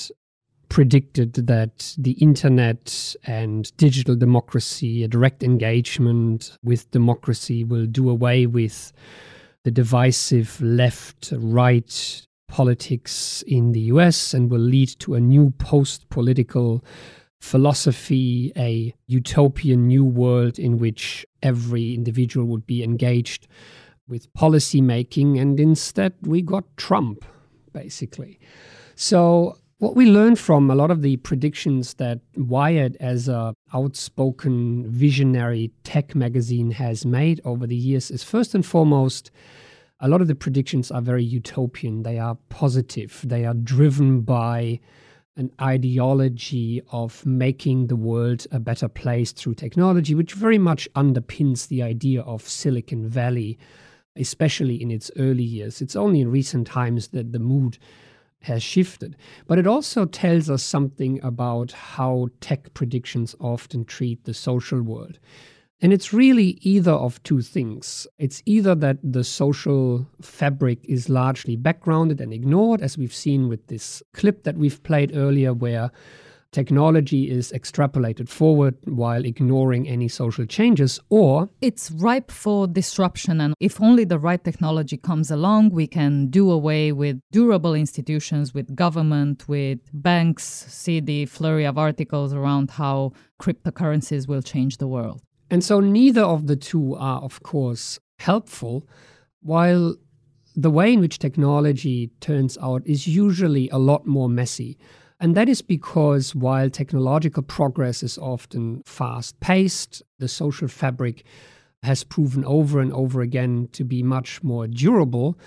predicted 0.68 1.34
that 1.34 1.94
the 1.98 2.12
internet 2.12 3.16
and 3.24 3.74
digital 3.76 4.14
democracy, 4.14 5.02
a 5.02 5.08
direct 5.08 5.42
engagement 5.42 6.56
with 6.62 6.90
democracy, 6.90 7.64
will 7.64 7.86
do 7.86 8.08
away 8.10 8.46
with 8.46 8.92
the 9.64 9.70
divisive 9.70 10.60
left 10.60 11.32
right 11.36 12.26
politics 12.48 13.42
in 13.46 13.72
the 13.72 13.80
US 13.92 14.34
and 14.34 14.50
will 14.50 14.58
lead 14.58 14.88
to 15.00 15.14
a 15.14 15.20
new 15.20 15.50
post 15.50 16.08
political 16.08 16.84
philosophy, 17.40 18.52
a 18.56 18.94
utopian 19.06 19.86
new 19.86 20.04
world 20.04 20.58
in 20.58 20.78
which 20.78 21.26
every 21.42 21.94
individual 21.94 22.46
would 22.46 22.66
be 22.66 22.82
engaged 22.82 23.46
with 24.08 24.32
policy 24.34 24.80
making. 24.80 25.38
And 25.38 25.60
instead, 25.60 26.14
we 26.22 26.42
got 26.42 26.64
Trump, 26.76 27.24
basically. 27.72 28.40
So 28.96 29.58
what 29.78 29.94
we 29.94 30.06
learned 30.06 30.38
from 30.38 30.70
a 30.70 30.74
lot 30.74 30.90
of 30.90 31.02
the 31.02 31.16
predictions 31.18 31.94
that 31.94 32.20
Wired, 32.36 32.96
as 32.98 33.28
a 33.28 33.54
outspoken 33.72 34.90
visionary 34.90 35.70
tech 35.84 36.14
magazine, 36.14 36.72
has 36.72 37.06
made 37.06 37.40
over 37.44 37.66
the 37.66 37.76
years 37.76 38.10
is 38.10 38.24
first 38.24 38.54
and 38.54 38.66
foremost, 38.66 39.30
a 40.00 40.08
lot 40.08 40.20
of 40.20 40.26
the 40.26 40.34
predictions 40.34 40.90
are 40.90 41.00
very 41.00 41.22
utopian. 41.22 42.02
They 42.02 42.18
are 42.18 42.36
positive. 42.48 43.22
They 43.24 43.44
are 43.44 43.54
driven 43.54 44.22
by 44.22 44.80
an 45.36 45.52
ideology 45.60 46.82
of 46.90 47.24
making 47.24 47.86
the 47.86 47.96
world 47.96 48.46
a 48.50 48.58
better 48.58 48.88
place 48.88 49.30
through 49.30 49.54
technology, 49.54 50.12
which 50.12 50.32
very 50.32 50.58
much 50.58 50.88
underpins 50.94 51.68
the 51.68 51.84
idea 51.84 52.22
of 52.22 52.42
Silicon 52.42 53.08
Valley, 53.08 53.56
especially 54.16 54.82
in 54.82 54.90
its 54.90 55.12
early 55.16 55.44
years. 55.44 55.80
It's 55.80 55.94
only 55.94 56.20
in 56.20 56.32
recent 56.32 56.66
times 56.66 57.08
that 57.08 57.30
the 57.30 57.38
mood 57.38 57.78
has 58.42 58.62
shifted. 58.62 59.16
But 59.46 59.58
it 59.58 59.66
also 59.66 60.04
tells 60.04 60.48
us 60.48 60.62
something 60.62 61.20
about 61.22 61.72
how 61.72 62.28
tech 62.40 62.72
predictions 62.74 63.34
often 63.40 63.84
treat 63.84 64.24
the 64.24 64.34
social 64.34 64.82
world. 64.82 65.18
And 65.80 65.92
it's 65.92 66.12
really 66.12 66.58
either 66.62 66.92
of 66.92 67.22
two 67.22 67.40
things. 67.40 68.06
It's 68.18 68.42
either 68.46 68.74
that 68.76 68.98
the 69.02 69.22
social 69.22 70.08
fabric 70.20 70.80
is 70.84 71.08
largely 71.08 71.54
backgrounded 71.54 72.20
and 72.20 72.32
ignored, 72.32 72.80
as 72.80 72.98
we've 72.98 73.14
seen 73.14 73.48
with 73.48 73.68
this 73.68 74.02
clip 74.12 74.42
that 74.42 74.56
we've 74.56 74.82
played 74.82 75.16
earlier, 75.16 75.54
where 75.54 75.90
technology 76.52 77.30
is 77.30 77.52
extrapolated 77.52 78.28
forward 78.28 78.76
while 78.84 79.24
ignoring 79.24 79.88
any 79.88 80.08
social 80.08 80.46
changes, 80.46 81.00
or 81.10 81.48
it's 81.60 81.90
ripe 81.90 82.30
for 82.30 82.66
disruption. 82.66 83.40
And 83.40 83.54
if 83.60 83.80
only 83.80 84.04
the 84.04 84.18
right 84.18 84.42
technology 84.42 84.96
comes 84.96 85.30
along, 85.30 85.70
we 85.70 85.86
can 85.86 86.28
do 86.28 86.50
away 86.50 86.92
with 86.92 87.20
durable 87.32 87.74
institutions, 87.74 88.54
with 88.54 88.74
government, 88.74 89.48
with 89.48 89.80
banks. 89.92 90.44
See 90.44 91.00
the 91.00 91.26
flurry 91.26 91.64
of 91.64 91.78
articles 91.78 92.32
around 92.32 92.70
how 92.72 93.12
cryptocurrencies 93.40 94.26
will 94.26 94.42
change 94.42 94.78
the 94.78 94.88
world. 94.88 95.22
And 95.50 95.64
so 95.64 95.80
neither 95.80 96.22
of 96.22 96.46
the 96.46 96.56
two 96.56 96.94
are, 96.96 97.20
of 97.20 97.42
course, 97.42 97.98
helpful, 98.18 98.86
while 99.40 99.96
the 100.56 100.70
way 100.70 100.92
in 100.92 101.00
which 101.00 101.18
technology 101.18 102.10
turns 102.20 102.58
out 102.60 102.82
is 102.84 103.06
usually 103.06 103.68
a 103.70 103.78
lot 103.78 104.06
more 104.06 104.28
messy. 104.28 104.76
And 105.20 105.34
that 105.34 105.48
is 105.48 105.62
because 105.62 106.34
while 106.34 106.70
technological 106.70 107.42
progress 107.42 108.02
is 108.02 108.18
often 108.18 108.82
fast 108.84 109.38
paced, 109.40 110.02
the 110.18 110.28
social 110.28 110.68
fabric 110.68 111.24
has 111.82 112.04
proven 112.04 112.44
over 112.44 112.80
and 112.80 112.92
over 112.92 113.20
again 113.20 113.68
to 113.72 113.84
be 113.84 114.02
much 114.02 114.42
more 114.42 114.66
durable. 114.66 115.38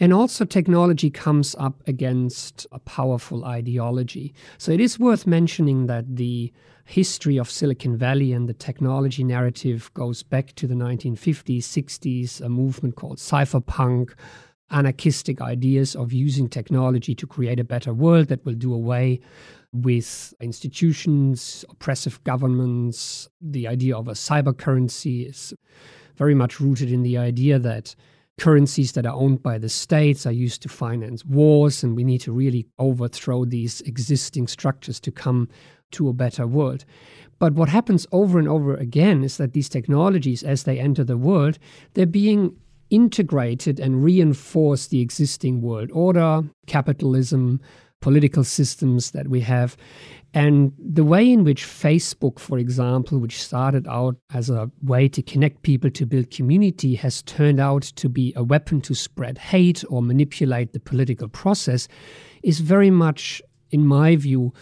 And 0.00 0.12
also, 0.12 0.44
technology 0.44 1.10
comes 1.10 1.56
up 1.58 1.82
against 1.88 2.68
a 2.70 2.78
powerful 2.78 3.44
ideology. 3.44 4.32
So, 4.56 4.70
it 4.70 4.80
is 4.80 4.98
worth 5.00 5.26
mentioning 5.26 5.86
that 5.86 6.16
the 6.16 6.52
history 6.84 7.36
of 7.36 7.50
Silicon 7.50 7.96
Valley 7.96 8.32
and 8.32 8.48
the 8.48 8.54
technology 8.54 9.24
narrative 9.24 9.90
goes 9.94 10.22
back 10.22 10.54
to 10.54 10.68
the 10.68 10.74
1950s, 10.74 11.58
60s, 11.58 12.40
a 12.40 12.48
movement 12.48 12.94
called 12.94 13.18
cypherpunk, 13.18 14.14
anarchistic 14.70 15.40
ideas 15.40 15.94
of 15.94 16.12
using 16.12 16.48
technology 16.48 17.14
to 17.14 17.26
create 17.26 17.60
a 17.60 17.64
better 17.64 17.92
world 17.92 18.28
that 18.28 18.44
will 18.44 18.54
do 18.54 18.72
away 18.74 19.20
with 19.72 20.34
institutions, 20.40 21.64
oppressive 21.68 22.22
governments. 22.24 23.28
The 23.40 23.68
idea 23.68 23.96
of 23.96 24.08
a 24.08 24.12
cyber 24.12 24.56
currency 24.56 25.22
is 25.22 25.54
very 26.16 26.34
much 26.34 26.60
rooted 26.60 26.90
in 26.90 27.02
the 27.02 27.18
idea 27.18 27.58
that 27.58 27.94
currencies 28.38 28.92
that 28.92 29.06
are 29.06 29.14
owned 29.14 29.42
by 29.42 29.58
the 29.58 29.68
states 29.68 30.24
are 30.24 30.32
used 30.32 30.62
to 30.62 30.68
finance 30.68 31.24
wars, 31.24 31.82
and 31.82 31.96
we 31.96 32.04
need 32.04 32.20
to 32.22 32.32
really 32.32 32.66
overthrow 32.78 33.44
these 33.44 33.80
existing 33.82 34.46
structures 34.46 35.00
to 35.00 35.10
come 35.10 35.48
to 35.90 36.08
a 36.08 36.12
better 36.12 36.46
world. 36.46 36.84
But 37.38 37.54
what 37.54 37.68
happens 37.68 38.06
over 38.12 38.38
and 38.38 38.48
over 38.48 38.74
again 38.74 39.24
is 39.24 39.36
that 39.36 39.52
these 39.52 39.68
technologies, 39.68 40.42
as 40.42 40.64
they 40.64 40.78
enter 40.78 41.04
the 41.04 41.16
world, 41.16 41.58
they're 41.94 42.06
being 42.06 42.56
integrated 42.90 43.78
and 43.80 44.02
reinforced 44.02 44.90
the 44.90 45.00
existing 45.00 45.62
world 45.62 45.90
order, 45.92 46.42
capitalism, 46.66 47.60
political 48.00 48.44
systems 48.44 49.10
that 49.10 49.28
we 49.28 49.40
have. 49.40 49.76
And 50.34 50.72
the 50.78 51.04
way 51.04 51.30
in 51.30 51.42
which 51.42 51.64
Facebook, 51.64 52.38
for 52.38 52.58
example, 52.58 53.18
which 53.18 53.42
started 53.42 53.86
out 53.88 54.16
as 54.32 54.50
a 54.50 54.70
way 54.82 55.08
to 55.08 55.22
connect 55.22 55.62
people 55.62 55.90
to 55.90 56.06
build 56.06 56.30
community, 56.30 56.94
has 56.96 57.22
turned 57.22 57.60
out 57.60 57.82
to 57.82 58.08
be 58.08 58.32
a 58.36 58.44
weapon 58.44 58.80
to 58.82 58.94
spread 58.94 59.38
hate 59.38 59.84
or 59.88 60.02
manipulate 60.02 60.72
the 60.72 60.80
political 60.80 61.28
process, 61.28 61.88
is 62.42 62.60
very 62.60 62.90
much, 62.90 63.42
in 63.70 63.86
my 63.86 64.16
view, 64.16 64.52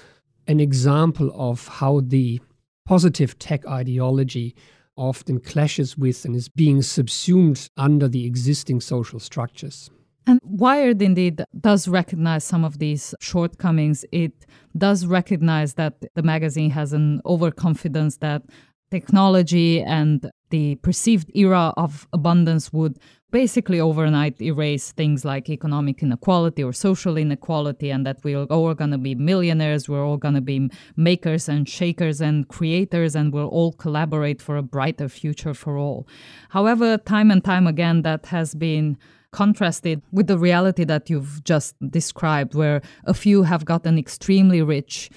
an 0.47 0.61
example 0.61 1.33
of 1.35 1.67
how 1.67 2.01
the 2.01 2.41
positive 2.87 3.37
tech 3.41 3.67
ideology 3.67 4.55
often 4.97 5.41
clashes 5.41 5.97
with 5.97 6.25
and 6.25 6.35
is 6.35 6.49
being 6.49 6.83
subsumed 6.83 7.69
under 7.77 8.09
the 8.09 8.25
existing 8.25 8.81
social 8.81 9.21
structures. 9.21 9.91
And 10.27 10.41
Wired 10.43 11.03
indeed 11.03 11.45
does 11.61 11.87
recognize 11.87 12.43
some 12.43 12.65
of 12.65 12.79
these 12.79 13.15
shortcomings. 13.21 14.05
It 14.11 14.47
does 14.77 15.07
recognize 15.07 15.75
that 15.75 15.95
the 16.15 16.23
magazine 16.23 16.71
has 16.71 16.93
an 16.93 17.21
overconfidence 17.25 18.17
that 18.19 18.43
technology 18.91 19.83
and 19.83 20.31
the 20.51 20.77
perceived 20.77 21.31
era 21.35 21.73
of 21.77 22.09
abundance 22.13 22.73
would 22.73 22.99
basically 23.31 23.81
overnight 23.81 24.41
erase 24.41 24.93
things 24.93 25.25
like 25.25 25.51
economic 25.51 26.03
inequality 26.03 26.63
or 26.63 26.73
social 26.73 27.17
inequality, 27.17 27.91
and 27.91 28.07
that 28.07 28.19
we're 28.23 28.45
all 28.45 28.75
going 28.75 28.93
to 28.93 28.99
be 28.99 29.15
millionaires, 29.15 29.89
we're 29.89 30.05
all 30.05 30.17
going 30.17 30.35
to 30.35 30.41
be 30.41 30.71
makers 30.97 31.49
and 31.49 31.69
shakers 31.69 32.21
and 32.21 32.49
creators, 32.49 33.15
and 33.17 33.33
we'll 33.33 33.49
all 33.49 33.73
collaborate 33.73 34.41
for 34.41 34.57
a 34.57 34.63
brighter 34.63 35.09
future 35.09 35.55
for 35.55 35.77
all. 35.77 36.07
However, 36.51 36.99
time 36.99 37.31
and 37.31 37.45
time 37.45 37.67
again, 37.67 38.03
that 38.03 38.27
has 38.27 38.55
been 38.55 38.97
contrasted 39.33 40.01
with 40.13 40.29
the 40.29 40.39
reality 40.39 40.85
that 40.85 41.11
you've 41.11 41.43
just 41.45 41.75
described, 41.91 42.55
where 42.55 42.81
a 43.05 43.13
few 43.13 43.43
have 43.43 43.65
gotten 43.65 43.99
extremely 43.99 44.63
rich. 44.63 45.11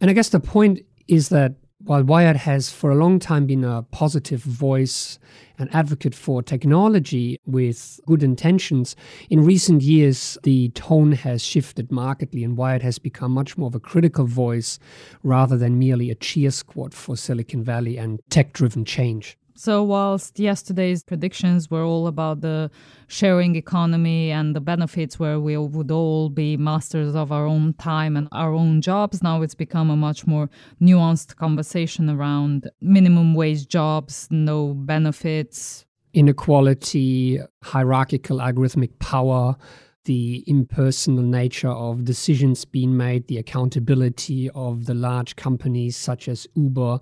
And 0.00 0.10
I 0.10 0.14
guess 0.14 0.30
the 0.30 0.40
point 0.40 0.80
is 1.08 1.28
that 1.28 1.54
while 1.84 2.04
Wired 2.04 2.36
has 2.36 2.70
for 2.70 2.90
a 2.90 2.94
long 2.94 3.18
time 3.18 3.46
been 3.46 3.64
a 3.64 3.82
positive 3.82 4.42
voice 4.42 5.18
and 5.58 5.74
advocate 5.74 6.14
for 6.14 6.42
technology 6.42 7.38
with 7.44 8.00
good 8.06 8.22
intentions, 8.22 8.94
in 9.30 9.44
recent 9.44 9.82
years 9.82 10.38
the 10.42 10.68
tone 10.70 11.12
has 11.12 11.42
shifted 11.42 11.90
markedly 11.90 12.44
and 12.44 12.56
Wired 12.56 12.82
has 12.82 12.98
become 12.98 13.32
much 13.32 13.58
more 13.58 13.66
of 13.66 13.74
a 13.74 13.80
critical 13.80 14.26
voice 14.26 14.78
rather 15.22 15.56
than 15.56 15.78
merely 15.78 16.10
a 16.10 16.14
cheer 16.14 16.50
squad 16.50 16.94
for 16.94 17.16
Silicon 17.16 17.62
Valley 17.62 17.96
and 17.96 18.20
tech 18.30 18.52
driven 18.52 18.84
change. 18.84 19.36
So, 19.54 19.82
whilst 19.82 20.38
yesterday's 20.38 21.02
predictions 21.02 21.70
were 21.70 21.82
all 21.82 22.06
about 22.06 22.40
the 22.40 22.70
sharing 23.06 23.56
economy 23.56 24.30
and 24.30 24.56
the 24.56 24.60
benefits 24.60 25.18
where 25.18 25.38
we 25.38 25.56
would 25.56 25.90
all 25.90 26.30
be 26.30 26.56
masters 26.56 27.14
of 27.14 27.30
our 27.32 27.46
own 27.46 27.74
time 27.74 28.16
and 28.16 28.28
our 28.32 28.52
own 28.52 28.80
jobs, 28.80 29.22
now 29.22 29.42
it's 29.42 29.54
become 29.54 29.90
a 29.90 29.96
much 29.96 30.26
more 30.26 30.48
nuanced 30.80 31.36
conversation 31.36 32.08
around 32.08 32.70
minimum 32.80 33.34
wage 33.34 33.68
jobs, 33.68 34.26
no 34.30 34.74
benefits, 34.74 35.84
inequality, 36.14 37.40
hierarchical 37.62 38.38
algorithmic 38.38 38.98
power 38.98 39.56
the 40.04 40.42
impersonal 40.46 41.22
nature 41.22 41.70
of 41.70 42.04
decisions 42.04 42.64
being 42.64 42.96
made, 42.96 43.28
the 43.28 43.38
accountability 43.38 44.50
of 44.50 44.86
the 44.86 44.94
large 44.94 45.36
companies 45.36 45.96
such 45.96 46.28
as 46.28 46.46
Uber, 46.54 46.98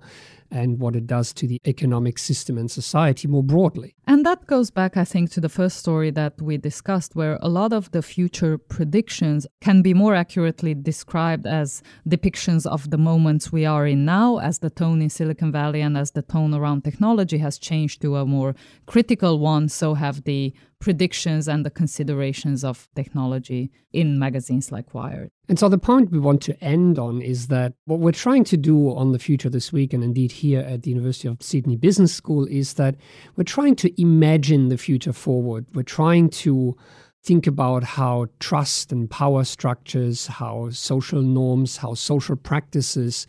and 0.51 0.79
what 0.79 0.95
it 0.95 1.07
does 1.07 1.33
to 1.33 1.47
the 1.47 1.59
economic 1.65 2.17
system 2.19 2.57
and 2.57 2.69
society 2.69 3.27
more 3.27 3.43
broadly. 3.43 3.95
And 4.07 4.25
that 4.25 4.45
goes 4.47 4.69
back, 4.69 4.97
I 4.97 5.05
think, 5.05 5.31
to 5.31 5.41
the 5.41 5.49
first 5.49 5.77
story 5.77 6.11
that 6.11 6.41
we 6.41 6.57
discussed, 6.57 7.15
where 7.15 7.39
a 7.41 7.49
lot 7.49 7.71
of 7.71 7.89
the 7.91 8.01
future 8.01 8.57
predictions 8.57 9.47
can 9.61 9.81
be 9.81 9.93
more 9.93 10.15
accurately 10.15 10.73
described 10.73 11.47
as 11.47 11.81
depictions 12.07 12.65
of 12.65 12.89
the 12.89 12.97
moments 12.97 13.51
we 13.51 13.65
are 13.65 13.87
in 13.87 14.05
now, 14.05 14.37
as 14.37 14.59
the 14.59 14.69
tone 14.69 15.01
in 15.01 15.09
Silicon 15.09 15.51
Valley 15.51 15.81
and 15.81 15.97
as 15.97 16.11
the 16.11 16.21
tone 16.21 16.53
around 16.53 16.83
technology 16.83 17.37
has 17.37 17.57
changed 17.57 18.01
to 18.01 18.17
a 18.17 18.25
more 18.25 18.55
critical 18.85 19.39
one. 19.39 19.69
So 19.69 19.93
have 19.93 20.23
the 20.23 20.53
predictions 20.79 21.47
and 21.47 21.65
the 21.65 21.69
considerations 21.69 22.63
of 22.63 22.89
technology 22.95 23.71
in 23.93 24.19
magazines 24.19 24.71
like 24.71 24.93
Wired. 24.93 25.29
And 25.51 25.59
so 25.59 25.67
the 25.67 25.77
point 25.77 26.11
we 26.11 26.17
want 26.17 26.41
to 26.43 26.57
end 26.63 26.97
on 26.97 27.21
is 27.21 27.47
that 27.47 27.73
what 27.83 27.99
we're 27.99 28.13
trying 28.13 28.45
to 28.45 28.55
do 28.55 28.95
on 28.95 29.11
the 29.11 29.19
future 29.19 29.49
this 29.49 29.73
week, 29.73 29.91
and 29.91 30.01
indeed 30.01 30.31
here 30.31 30.61
at 30.61 30.83
the 30.83 30.91
University 30.91 31.27
of 31.27 31.43
Sydney 31.43 31.75
Business 31.75 32.15
School, 32.15 32.45
is 32.45 32.75
that 32.75 32.95
we're 33.35 33.43
trying 33.43 33.75
to 33.75 34.01
imagine 34.01 34.69
the 34.69 34.77
future 34.77 35.11
forward. 35.11 35.65
We're 35.73 35.83
trying 35.83 36.29
to 36.29 36.77
think 37.21 37.47
about 37.47 37.83
how 37.83 38.27
trust 38.39 38.93
and 38.93 39.09
power 39.09 39.43
structures, 39.43 40.25
how 40.27 40.69
social 40.69 41.21
norms, 41.21 41.75
how 41.75 41.95
social 41.95 42.37
practices 42.37 43.27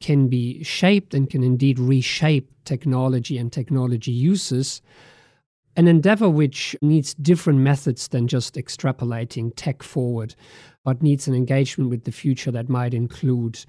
can 0.00 0.28
be 0.28 0.64
shaped 0.64 1.12
and 1.12 1.28
can 1.28 1.42
indeed 1.42 1.78
reshape 1.78 2.50
technology 2.64 3.36
and 3.36 3.52
technology 3.52 4.12
uses 4.12 4.80
an 5.78 5.86
endeavor 5.86 6.28
which 6.28 6.74
needs 6.82 7.14
different 7.14 7.60
methods 7.60 8.08
than 8.08 8.26
just 8.26 8.56
extrapolating 8.56 9.52
tech 9.54 9.84
forward, 9.84 10.34
but 10.84 11.04
needs 11.04 11.28
an 11.28 11.34
engagement 11.34 11.88
with 11.88 12.02
the 12.02 12.10
future 12.10 12.50
that 12.50 12.68
might 12.68 12.92
include 12.92 13.64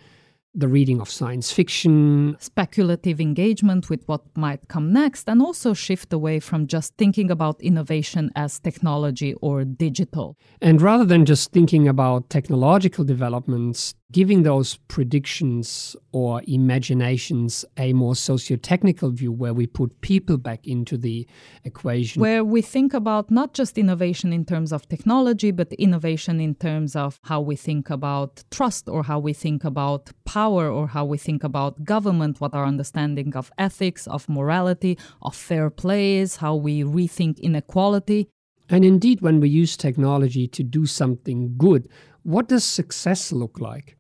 the 0.56 0.68
reading 0.68 1.00
of 1.00 1.08
science 1.08 1.52
fiction, 1.52 2.36
speculative 2.40 3.22
engagement 3.22 3.92
with 3.92 4.08
what 4.08 4.24
might 4.36 4.68
come 4.68 4.92
next, 4.92 5.30
and 5.30 5.40
also 5.40 5.76
shift 5.76 6.12
away 6.12 6.40
from 6.40 6.66
just 6.66 6.96
thinking 6.98 7.30
about 7.30 7.62
innovation 7.62 8.32
as 8.36 8.60
technology 8.60 9.36
or 9.36 9.64
digital. 9.64 10.36
And 10.64 10.82
rather 10.82 11.06
than 11.06 11.26
just 11.26 11.52
thinking 11.52 11.88
about 11.88 12.32
technological 12.32 13.04
developments, 13.04 13.94
giving 14.12 14.42
those 14.42 14.78
predictions 14.88 15.96
or 16.12 16.42
imaginations 16.48 17.64
a 17.78 17.94
more 17.94 18.16
socio-technical 18.16 19.12
view 19.12 19.32
where 19.32 19.54
we 19.54 19.68
put 19.68 20.02
people 20.02 20.38
back 20.38 20.66
into 20.66 20.98
the 20.98 21.28
equation. 21.64 22.20
Where 22.20 22.44
we 22.44 22.62
think 22.62 22.94
about 22.94 23.30
not 23.30 23.54
just 23.54 23.78
innovation 23.78 24.34
in 24.34 24.46
terms 24.46 24.74
of 24.74 24.88
technology 24.90 25.52
but 25.52 25.72
innovation 25.74 26.40
in 26.40 26.56
terms 26.56 26.96
of 26.96 27.20
how 27.24 27.40
we 27.42 27.56
think 27.56 27.90
about 27.92 28.44
trust 28.50 28.90
or 28.90 29.04
how 29.04 29.20
we 29.20 29.34
think 29.34 29.64
about 29.64 30.10
power 30.26 30.68
or 30.70 30.88
how 30.88 31.06
we 31.06 31.18
think 31.18 31.44
about 31.44 31.84
government 31.84 32.42
what 32.42 32.56
our 32.56 32.66
understanding 32.66 33.36
of 33.36 33.52
ethics 33.60 34.08
of 34.08 34.28
morality 34.28 34.98
of 35.22 35.36
fair 35.36 35.70
play 35.70 36.18
is 36.18 36.38
how 36.38 36.56
we 36.56 36.84
rethink 36.84 37.40
inequality. 37.40 38.28
And 38.72 38.84
indeed 38.84 39.22
when 39.22 39.40
we 39.40 39.50
use 39.50 39.78
technology 39.78 40.48
to 40.48 40.64
do 40.64 40.88
something 40.88 41.54
good 41.58 41.88
what 42.24 42.48
does 42.48 42.64
success 42.64 43.32
look 43.32 43.60
like 43.60 43.99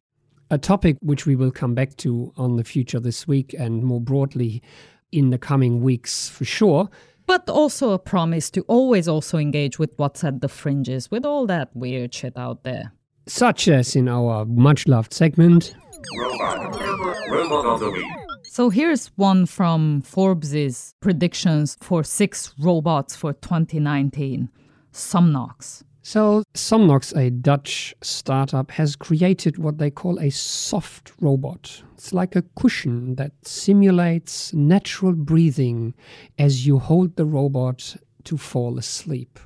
A 0.51 0.57
topic 0.57 0.97
which 1.01 1.25
we 1.25 1.35
will 1.35 1.51
come 1.51 1.75
back 1.75 1.95
to 1.97 2.33
on 2.35 2.55
the 2.55 2.63
future 2.63 2.99
this 2.99 3.27
week 3.27 3.53
and 3.57 3.83
more 3.83 4.01
broadly 4.01 4.63
in 5.11 5.29
the 5.29 5.37
coming 5.37 5.81
weeks 5.81 6.27
for 6.27 6.45
sure. 6.45 6.89
But 7.27 7.47
also 7.47 7.91
a 7.91 7.99
promise 7.99 8.49
to 8.51 8.61
always 8.61 9.07
also 9.07 9.37
engage 9.37 9.77
with 9.77 9.91
what's 9.97 10.23
at 10.23 10.41
the 10.41 10.49
fringes, 10.49 11.11
with 11.11 11.25
all 11.25 11.45
that 11.45 11.69
weird 11.75 12.13
shit 12.13 12.35
out 12.35 12.63
there. 12.63 12.93
Such 13.27 13.67
as 13.67 13.95
in 13.95 14.09
our 14.09 14.45
much 14.45 14.87
loved 14.87 15.13
segment. 15.13 15.75
Robot. 16.17 17.29
Robot 17.29 17.65
of 17.65 17.79
the 17.81 17.91
Week. 17.91 18.05
So 18.43 18.71
here's 18.71 19.07
one 19.15 19.45
from 19.45 20.01
Forbes' 20.01 20.95
predictions 20.99 21.77
for 21.79 22.03
six 22.03 22.55
robots 22.59 23.15
for 23.15 23.33
2019. 23.33 24.49
Some 24.91 25.31
Somnox. 25.31 25.83
So, 26.01 26.43
Somnox, 26.55 27.15
a 27.15 27.29
Dutch 27.29 27.93
startup, 28.01 28.71
has 28.71 28.95
created 28.95 29.57
what 29.57 29.77
they 29.77 29.91
call 29.91 30.17
a 30.19 30.29
soft 30.29 31.11
robot. 31.19 31.83
It's 31.93 32.13
like 32.13 32.35
a 32.35 32.43
cushion 32.55 33.15
that 33.15 33.33
simulates 33.43 34.53
natural 34.53 35.13
breathing 35.13 35.93
as 36.37 36.65
you 36.65 36.79
hold 36.79 37.15
the 37.15 37.25
robot 37.25 37.97
to 38.23 38.37
fall 38.37 38.77
asleep. 38.77 39.39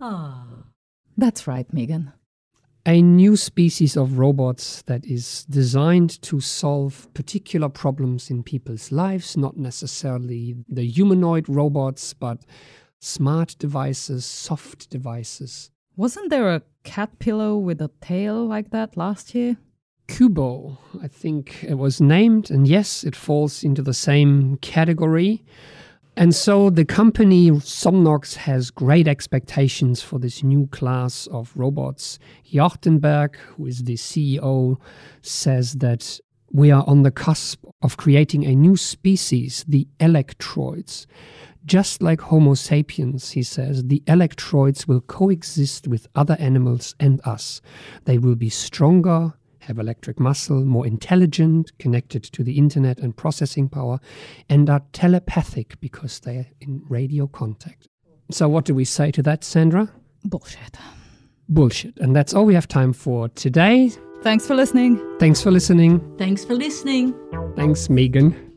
Ah. 0.00 0.46
That's 1.16 1.46
right, 1.46 1.72
Megan. 1.72 2.12
A 2.86 3.00
new 3.00 3.36
species 3.36 3.96
of 3.96 4.18
robots 4.18 4.82
that 4.82 5.06
is 5.06 5.46
designed 5.48 6.20
to 6.22 6.40
solve 6.40 7.08
particular 7.14 7.70
problems 7.70 8.30
in 8.30 8.42
people's 8.42 8.92
lives, 8.92 9.36
not 9.36 9.56
necessarily 9.56 10.54
the 10.68 10.84
humanoid 10.84 11.48
robots, 11.48 12.12
but 12.12 12.44
smart 13.00 13.56
devices, 13.58 14.26
soft 14.26 14.90
devices. 14.90 15.70
Wasn't 15.96 16.28
there 16.28 16.52
a 16.52 16.62
cat 16.82 17.20
pillow 17.20 17.56
with 17.56 17.80
a 17.80 17.90
tail 18.00 18.44
like 18.44 18.70
that 18.70 18.96
last 18.96 19.32
year? 19.32 19.58
Qoobo, 20.08 20.76
I 21.00 21.06
think 21.06 21.62
it 21.62 21.74
was 21.74 22.00
named, 22.00 22.50
and 22.50 22.66
yes, 22.66 23.04
it 23.04 23.14
falls 23.14 23.62
into 23.62 23.80
the 23.80 23.94
same 23.94 24.56
category. 24.56 25.44
And 26.16 26.34
so 26.34 26.68
the 26.68 26.84
company 26.84 27.50
Somnox 27.52 28.34
has 28.34 28.72
great 28.72 29.06
expectations 29.06 30.02
for 30.02 30.18
this 30.18 30.42
new 30.42 30.66
class 30.66 31.28
of 31.28 31.52
robots. 31.54 32.18
Jagtenberg, 32.52 33.36
who 33.36 33.66
is 33.66 33.84
the 33.84 33.94
CEO, 33.94 34.76
says 35.22 35.74
that 35.74 36.18
we 36.52 36.72
are 36.72 36.84
on 36.88 37.04
the 37.04 37.12
cusp 37.12 37.64
of 37.82 37.96
creating 37.96 38.44
a 38.44 38.56
new 38.56 38.76
species, 38.76 39.64
the 39.68 39.86
electroids. 40.00 41.06
Just 41.66 42.02
like 42.02 42.20
Homo 42.20 42.54
sapiens, 42.54 43.30
he 43.30 43.42
says, 43.42 43.84
the 43.84 44.02
electroids 44.06 44.86
will 44.86 45.00
coexist 45.00 45.88
with 45.88 46.06
other 46.14 46.36
animals 46.38 46.94
and 47.00 47.20
us. 47.24 47.62
They 48.04 48.18
will 48.18 48.34
be 48.34 48.50
stronger, 48.50 49.32
have 49.60 49.78
electric 49.78 50.20
muscle, 50.20 50.64
more 50.64 50.86
intelligent, 50.86 51.72
connected 51.78 52.22
to 52.24 52.44
the 52.44 52.58
internet 52.58 52.98
and 52.98 53.16
processing 53.16 53.68
power, 53.68 53.98
and 54.48 54.68
are 54.68 54.82
telepathic 54.92 55.80
because 55.80 56.20
they 56.20 56.36
are 56.36 56.46
in 56.60 56.82
radio 56.88 57.26
contact. 57.26 57.88
So, 58.30 58.48
what 58.48 58.64
do 58.64 58.74
we 58.74 58.84
say 58.84 59.10
to 59.12 59.22
that, 59.22 59.42
Sandra? 59.44 59.90
Bullshit. 60.24 60.76
Bullshit. 61.48 61.98
And 61.98 62.14
that's 62.16 62.34
all 62.34 62.44
we 62.44 62.54
have 62.54 62.68
time 62.68 62.92
for 62.92 63.28
today. 63.30 63.92
Thanks 64.22 64.46
for 64.46 64.54
listening. 64.54 65.00
Thanks 65.18 65.42
for 65.42 65.50
listening. 65.50 66.00
Thanks 66.16 66.44
for 66.44 66.54
listening. 66.54 67.14
Thanks, 67.56 67.90
Megan. 67.90 68.53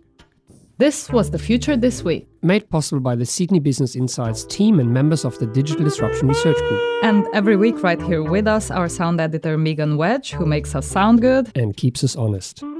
This 0.80 1.10
was 1.10 1.32
The 1.32 1.40
Future 1.40 1.76
This 1.76 2.04
Week. 2.04 2.28
Made 2.44 2.70
possible 2.70 3.00
by 3.00 3.16
the 3.16 3.26
Sydney 3.26 3.58
Business 3.58 3.96
Insights 3.96 4.44
team 4.44 4.80
and 4.80 4.94
members 4.94 5.26
of 5.26 5.36
the 5.40 5.48
Digital 5.48 5.84
Disruption 5.84 6.28
Research 6.28 6.56
Group. 6.56 7.04
And 7.04 7.26
every 7.34 7.56
week, 7.56 7.82
right 7.82 8.00
here 8.00 8.22
with 8.22 8.46
us, 8.46 8.70
our 8.70 8.88
sound 8.88 9.20
editor 9.20 9.58
Megan 9.58 9.98
Wedge, 9.98 10.34
who 10.34 10.46
makes 10.46 10.76
us 10.76 10.86
sound 10.86 11.22
good. 11.22 11.52
And 11.58 11.76
keeps 11.76 12.04
us 12.04 12.16
honest. 12.16 12.64